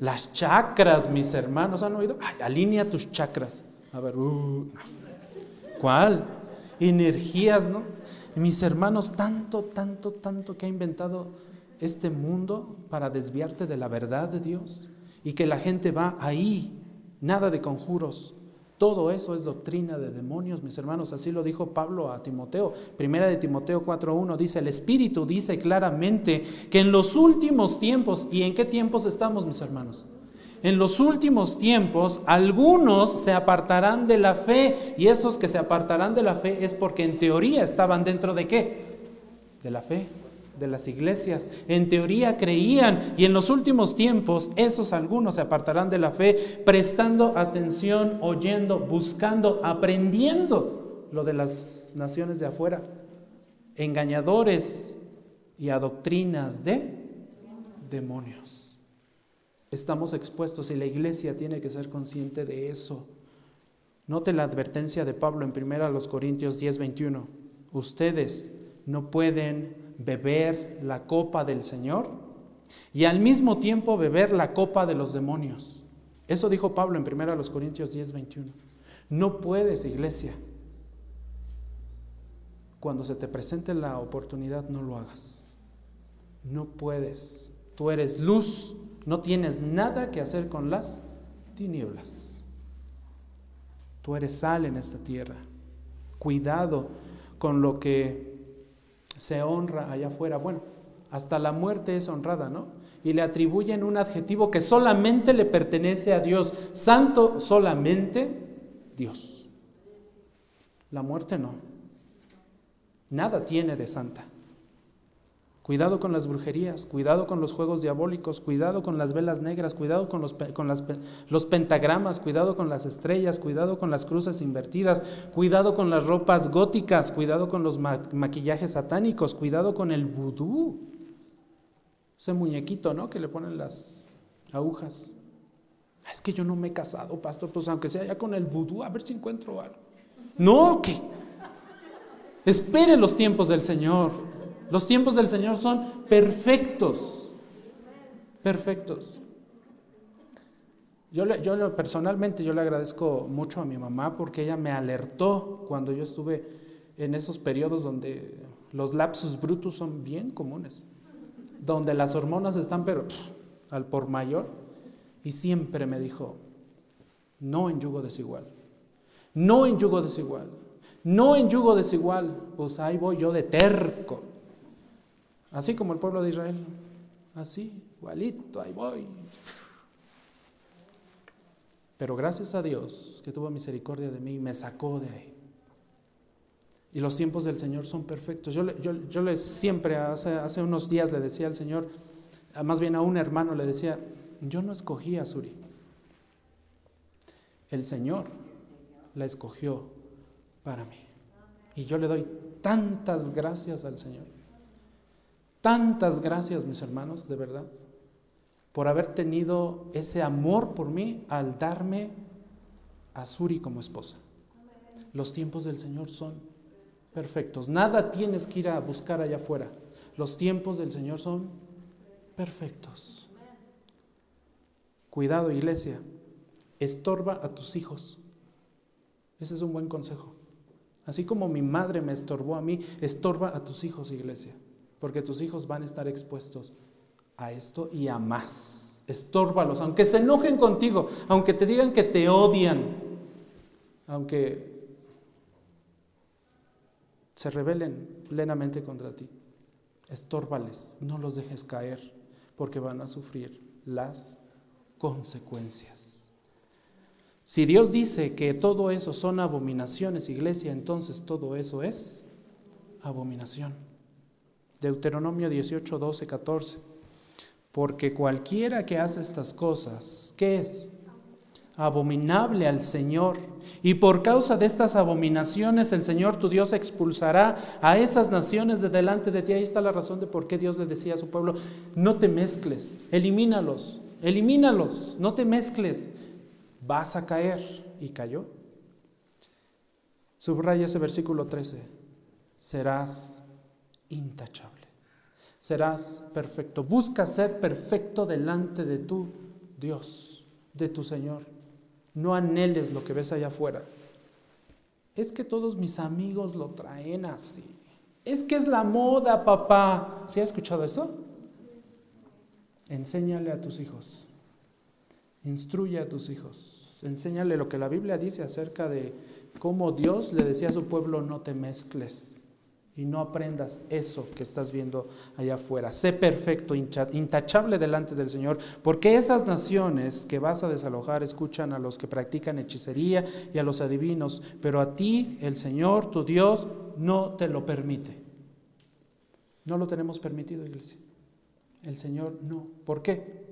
[0.00, 2.16] Las chakras, mis hermanos, ¿han oído?
[2.22, 3.64] Ay, alinea tus chakras.
[3.92, 4.68] A ver, uh,
[5.80, 6.24] ¿cuál?
[6.78, 7.82] Energías, ¿no?
[8.38, 11.28] Mis hermanos, tanto, tanto, tanto que ha inventado
[11.80, 14.88] este mundo para desviarte de la verdad de Dios
[15.24, 16.72] y que la gente va ahí,
[17.20, 18.34] nada de conjuros.
[18.78, 21.12] Todo eso es doctrina de demonios, mis hermanos.
[21.12, 22.72] Así lo dijo Pablo a Timoteo.
[22.96, 28.42] Primera de Timoteo 4.1 dice, el Espíritu dice claramente que en los últimos tiempos, ¿y
[28.42, 30.06] en qué tiempos estamos, mis hermanos?
[30.62, 36.14] En los últimos tiempos, algunos se apartarán de la fe y esos que se apartarán
[36.14, 38.82] de la fe es porque en teoría estaban dentro de qué?
[39.62, 40.06] De la fe
[40.58, 41.50] de las iglesias.
[41.68, 46.62] En teoría creían y en los últimos tiempos esos algunos se apartarán de la fe
[46.64, 52.82] prestando atención, oyendo, buscando, aprendiendo lo de las naciones de afuera.
[53.76, 54.96] Engañadores
[55.58, 56.94] y a doctrinas de
[57.88, 58.67] demonios.
[59.70, 63.06] Estamos expuestos y la iglesia tiene que ser consciente de eso.
[64.06, 67.28] Note la advertencia de Pablo en 1 Corintios 10, 21.
[67.72, 68.50] Ustedes
[68.86, 72.10] no pueden beber la copa del Señor
[72.94, 75.84] y al mismo tiempo beber la copa de los demonios.
[76.26, 78.52] Eso dijo Pablo en 1 Corintios 10, 21.
[79.10, 80.34] No puedes, iglesia.
[82.80, 85.42] Cuando se te presente la oportunidad, no lo hagas.
[86.44, 87.50] No puedes.
[87.74, 88.76] Tú eres luz,
[89.08, 91.00] no tienes nada que hacer con las
[91.54, 92.42] tinieblas.
[94.02, 95.36] Tú eres sal en esta tierra.
[96.18, 96.90] Cuidado
[97.38, 98.36] con lo que
[99.16, 100.36] se honra allá afuera.
[100.36, 100.60] Bueno,
[101.10, 102.66] hasta la muerte es honrada, ¿no?
[103.02, 106.52] Y le atribuyen un adjetivo que solamente le pertenece a Dios.
[106.74, 108.58] Santo solamente
[108.94, 109.48] Dios.
[110.90, 111.54] La muerte no.
[113.08, 114.26] Nada tiene de santa.
[115.68, 120.08] Cuidado con las brujerías, cuidado con los juegos diabólicos, cuidado con las velas negras, cuidado
[120.08, 125.02] con, los, con los, pentagramas, cuidado con las estrellas, cuidado con las cruces invertidas,
[125.34, 130.78] cuidado con las ropas góticas, cuidado con los maquillajes satánicos, cuidado con el vudú.
[132.18, 133.10] Ese muñequito, ¿no?
[133.10, 134.14] Que le ponen las
[134.54, 135.12] agujas.
[136.10, 138.82] Es que yo no me he casado, pastor, pues aunque sea ya con el vudú,
[138.82, 139.76] a ver si encuentro algo.
[140.38, 140.98] No, que
[142.46, 144.37] espere los tiempos del Señor.
[144.70, 147.34] Los tiempos del Señor son perfectos,
[148.42, 149.20] perfectos.
[151.10, 151.24] Yo,
[151.74, 156.44] personalmente yo le agradezco mucho a mi mamá porque ella me alertó cuando yo estuve
[156.98, 160.84] en esos periodos donde los lapsus brutus son bien comunes,
[161.64, 163.06] donde las hormonas están pero
[163.70, 164.48] al por mayor.
[165.22, 166.36] Y siempre me dijo,
[167.40, 168.46] no en yugo desigual,
[169.32, 170.50] no en yugo desigual,
[171.04, 174.27] no en yugo desigual, pues ahí voy yo de terco.
[175.50, 176.66] Así como el pueblo de Israel.
[177.34, 179.06] Así, igualito, ahí voy.
[181.96, 185.34] Pero gracias a Dios que tuvo misericordia de mí y me sacó de ahí.
[186.92, 188.54] Y los tiempos del Señor son perfectos.
[188.54, 191.88] Yo, yo, yo siempre, hace, hace unos días le decía al Señor,
[192.64, 193.98] más bien a un hermano le decía,
[194.40, 195.54] yo no escogí a Suri.
[197.70, 198.26] El Señor
[199.14, 199.84] la escogió
[200.62, 200.98] para mí.
[201.74, 202.26] Y yo le doy
[202.62, 204.37] tantas gracias al Señor.
[205.60, 207.66] Tantas gracias, mis hermanos, de verdad,
[208.72, 212.12] por haber tenido ese amor por mí al darme
[213.14, 214.16] a Suri como esposa.
[215.12, 216.34] Los tiempos del Señor son
[217.12, 217.68] perfectos.
[217.68, 219.72] Nada tienes que ir a buscar allá afuera.
[220.16, 221.48] Los tiempos del Señor son
[222.36, 223.28] perfectos.
[225.10, 226.00] Cuidado, iglesia.
[226.78, 228.18] Estorba a tus hijos.
[229.40, 230.36] Ese es un buen consejo.
[231.04, 234.54] Así como mi madre me estorbó a mí, estorba a tus hijos, iglesia
[235.00, 236.72] porque tus hijos van a estar expuestos
[237.36, 239.02] a esto y a más.
[239.06, 242.96] Estórbalos, aunque se enojen contigo, aunque te digan que te odian,
[244.06, 244.78] aunque
[247.34, 249.28] se rebelen plenamente contra ti.
[250.10, 252.12] Estórbales, no los dejes caer,
[252.56, 254.38] porque van a sufrir las
[254.98, 256.30] consecuencias.
[257.44, 262.24] Si Dios dice que todo eso son abominaciones, iglesia, entonces todo eso es
[263.02, 263.87] abominación.
[264.80, 266.78] Deuteronomio 18, 12, 14.
[267.72, 270.92] Porque cualquiera que hace estas cosas, ¿qué es?
[271.76, 273.38] Abominable al Señor.
[273.82, 278.88] Y por causa de estas abominaciones el Señor tu Dios expulsará a esas naciones de
[278.88, 279.52] delante de ti.
[279.52, 281.54] Ahí está la razón de por qué Dios le decía a su pueblo,
[281.94, 286.08] no te mezcles, elimínalos, elimínalos, no te mezcles,
[286.84, 287.86] vas a caer.
[288.00, 288.44] Y cayó.
[290.36, 291.82] Subraya ese versículo 13,
[292.56, 293.37] serás
[294.10, 294.88] intachable.
[295.58, 296.84] Serás perfecto.
[296.84, 299.32] Busca ser perfecto delante de tu
[299.78, 301.42] Dios, de tu Señor.
[302.14, 303.84] No anheles lo que ves allá afuera.
[305.14, 307.64] Es que todos mis amigos lo traen así.
[308.24, 310.24] Es que es la moda, papá.
[310.28, 311.10] ¿Sí has escuchado eso?
[312.88, 314.26] Enséñale a tus hijos.
[315.44, 317.00] Instruye a tus hijos.
[317.02, 319.12] Enséñale lo que la Biblia dice acerca de
[319.58, 322.42] cómo Dios le decía a su pueblo, no te mezcles
[322.98, 325.92] y no aprendas eso que estás viendo allá afuera.
[325.92, 331.78] Sé perfecto, intachable delante del Señor, porque esas naciones que vas a desalojar escuchan a
[331.78, 333.24] los que practican hechicería
[333.54, 338.20] y a los adivinos, pero a ti el Señor, tu Dios, no te lo permite.
[339.64, 340.98] No lo tenemos permitido, iglesia.
[341.84, 342.66] El Señor no.
[342.84, 343.44] ¿Por qué?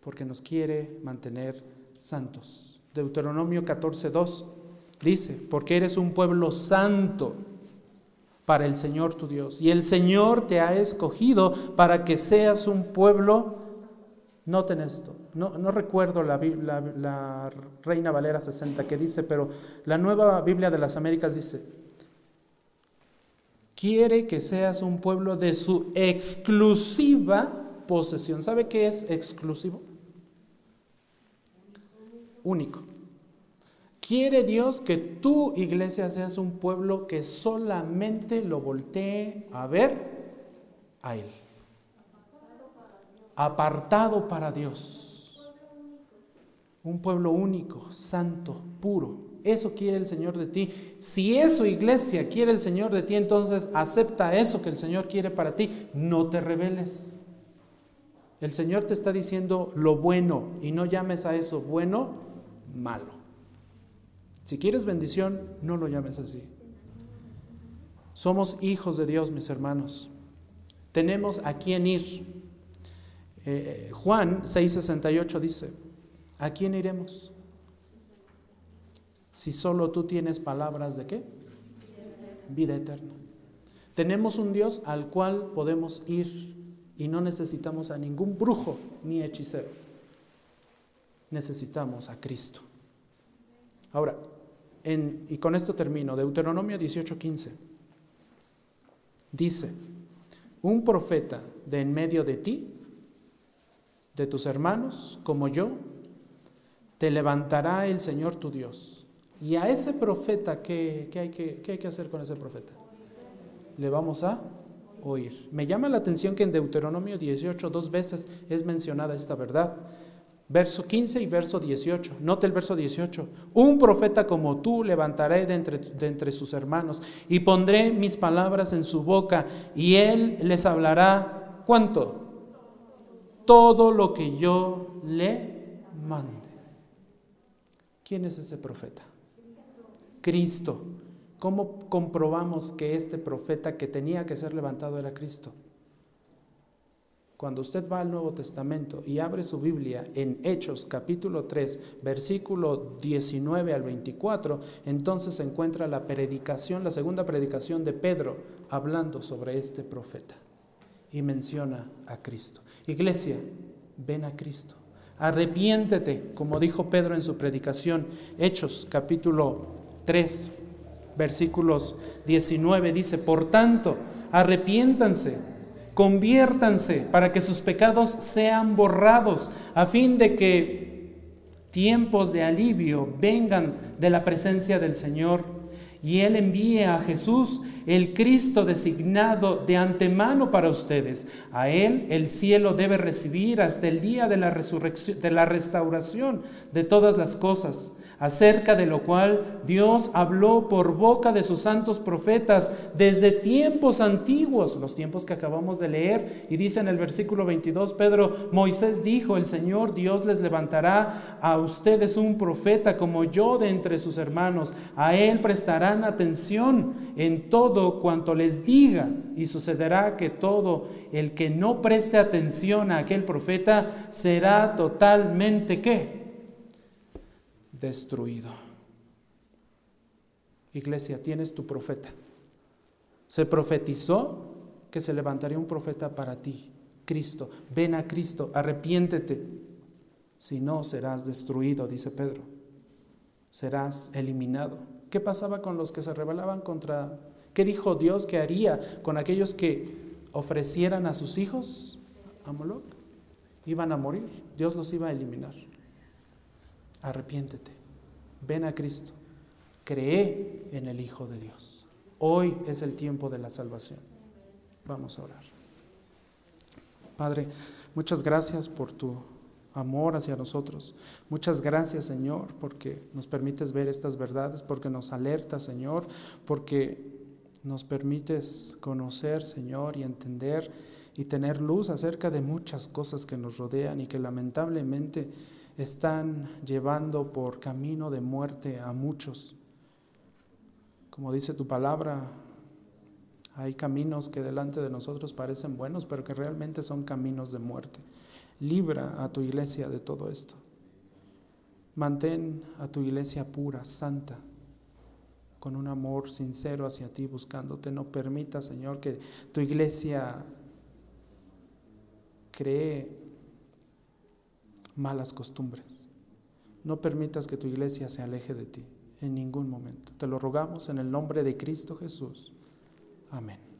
[0.00, 1.62] Porque nos quiere mantener
[1.96, 2.80] santos.
[2.92, 4.44] Deuteronomio 14.2
[5.00, 7.36] dice, porque eres un pueblo santo
[8.52, 9.62] para el Señor tu Dios.
[9.62, 13.54] Y el Señor te ha escogido para que seas un pueblo,
[14.44, 17.50] noten esto, no, no recuerdo la, la,
[17.82, 19.48] Reina Valera 60 que dice, pero
[19.86, 21.64] la nueva Biblia de las Américas dice,
[23.74, 27.50] quiere que seas un pueblo de su exclusiva
[27.88, 28.42] posesión.
[28.42, 29.80] ¿Sabe qué es exclusivo?
[32.44, 32.91] Único.
[34.06, 39.96] Quiere Dios que tu iglesia seas un pueblo que solamente lo voltee a ver
[41.02, 41.30] a Él.
[43.36, 45.40] Apartado para Dios.
[46.82, 49.18] Un pueblo único, santo, puro.
[49.44, 50.70] Eso quiere el Señor de ti.
[50.98, 55.30] Si eso, iglesia, quiere el Señor de ti, entonces acepta eso que el Señor quiere
[55.30, 55.88] para ti.
[55.94, 57.20] No te rebeles.
[58.40, 62.10] El Señor te está diciendo lo bueno y no llames a eso bueno
[62.74, 63.21] malo.
[64.52, 66.42] Si quieres bendición, no lo llames así.
[68.12, 70.10] Somos hijos de Dios, mis hermanos.
[70.92, 72.26] Tenemos a quién ir.
[73.46, 75.72] Eh, Juan 6:68 dice,
[76.36, 77.32] ¿a quién iremos?
[79.32, 81.24] Si solo tú tienes palabras de qué?
[82.50, 83.14] Vida eterna.
[83.94, 89.68] Tenemos un Dios al cual podemos ir y no necesitamos a ningún brujo ni hechicero.
[91.30, 92.60] Necesitamos a Cristo.
[93.92, 94.14] Ahora,
[94.84, 97.50] y con esto termino, Deuteronomio 18:15
[99.32, 99.72] dice,
[100.62, 102.68] un profeta de en medio de ti,
[104.14, 105.70] de tus hermanos, como yo,
[106.98, 109.06] te levantará el Señor tu Dios.
[109.40, 112.72] Y a ese profeta, ¿qué, hay, que, ¿qué hay que hacer con ese profeta?
[113.78, 114.40] Le vamos a
[115.02, 115.48] oír.
[115.50, 119.76] Me llama la atención que en Deuteronomio 18 dos veces es mencionada esta verdad.
[120.52, 122.16] Verso 15 y verso 18.
[122.20, 123.26] Note el verso 18.
[123.54, 128.74] Un profeta como tú levantaré de entre, de entre, sus hermanos y pondré mis palabras
[128.74, 131.62] en su boca y él les hablará.
[131.64, 132.16] ¿Cuánto?
[133.46, 136.50] Todo lo que yo le mande.
[138.04, 139.02] ¿Quién es ese profeta?
[140.20, 140.82] Cristo.
[141.38, 145.50] ¿Cómo comprobamos que este profeta que tenía que ser levantado era Cristo?
[147.42, 152.96] Cuando usted va al Nuevo Testamento y abre su Biblia en Hechos capítulo 3, versículo
[153.02, 158.36] 19 al 24, entonces se encuentra la predicación, la segunda predicación de Pedro
[158.70, 160.36] hablando sobre este profeta
[161.10, 162.60] y menciona a Cristo.
[162.86, 163.38] Iglesia,
[163.96, 164.76] ven a Cristo.
[165.18, 168.06] Arrepiéntete, como dijo Pedro en su predicación,
[168.38, 169.66] Hechos capítulo
[170.04, 170.52] 3,
[171.18, 173.96] versículos 19, dice, por tanto,
[174.30, 175.50] arrepiéntanse
[175.94, 180.92] conviértanse para que sus pecados sean borrados, a fin de que
[181.70, 185.61] tiempos de alivio vengan de la presencia del Señor
[186.02, 191.26] y Él envíe a Jesús, el Cristo designado de antemano para ustedes.
[191.52, 196.42] A Él el cielo debe recibir hasta el día de la resurrección, de la restauración
[196.72, 197.92] de todas las cosas
[198.22, 204.76] acerca de lo cual Dios habló por boca de sus santos profetas desde tiempos antiguos,
[204.76, 206.46] los tiempos que acabamos de leer.
[206.48, 211.58] Y dice en el versículo 22, Pedro, Moisés dijo, el Señor Dios les levantará a
[211.58, 214.72] ustedes un profeta como yo de entre sus hermanos.
[214.94, 215.40] A él
[216.02, 222.90] atención en todo cuanto les diga y sucederá que todo el que no preste atención
[222.90, 226.22] a aquel profeta será totalmente qué?
[227.82, 228.48] destruido.
[230.72, 232.08] Iglesia, tienes tu profeta.
[233.26, 234.54] Se profetizó
[234.90, 236.70] que se levantaría un profeta para ti,
[237.04, 237.50] Cristo.
[237.74, 239.44] Ven a Cristo, arrepiéntete.
[240.38, 242.42] Si no, serás destruido, dice Pedro.
[243.50, 244.78] Serás eliminado.
[245.12, 247.20] ¿Qué pasaba con los que se rebelaban contra...
[247.54, 249.94] ¿Qué dijo Dios que haría con aquellos que
[250.32, 252.00] ofrecieran a sus hijos
[252.44, 252.82] a Moloch?
[253.64, 254.28] Iban a morir.
[254.56, 255.54] Dios los iba a eliminar
[257.02, 257.72] arrepiéntete,
[258.46, 259.12] ven a Cristo,
[259.84, 261.84] cree en el Hijo de Dios.
[262.18, 263.98] Hoy es el tiempo de la salvación.
[264.86, 265.42] Vamos a orar.
[267.16, 267.48] Padre,
[267.94, 269.16] muchas gracias por tu
[269.74, 270.94] amor hacia nosotros.
[271.28, 276.06] Muchas gracias, Señor, porque nos permites ver estas verdades, porque nos alertas, Señor,
[276.44, 277.12] porque
[277.64, 280.70] nos permites conocer, Señor, y entender
[281.14, 285.30] y tener luz acerca de muchas cosas que nos rodean y que lamentablemente
[285.76, 289.56] están llevando por camino de muerte a muchos.
[291.10, 292.30] Como dice tu palabra,
[293.54, 298.00] hay caminos que delante de nosotros parecen buenos, pero que realmente son caminos de muerte.
[298.62, 300.54] Libra a tu iglesia de todo esto.
[301.96, 304.38] Mantén a tu iglesia pura, santa,
[305.58, 307.90] con un amor sincero hacia ti, buscándote.
[307.90, 309.18] No permita, Señor, que
[309.50, 310.44] tu iglesia
[312.52, 313.10] cree
[314.94, 316.08] malas costumbres.
[316.84, 318.86] No permitas que tu iglesia se aleje de ti
[319.20, 320.12] en ningún momento.
[320.18, 322.52] Te lo rogamos en el nombre de Cristo Jesús.
[323.30, 323.71] Amén.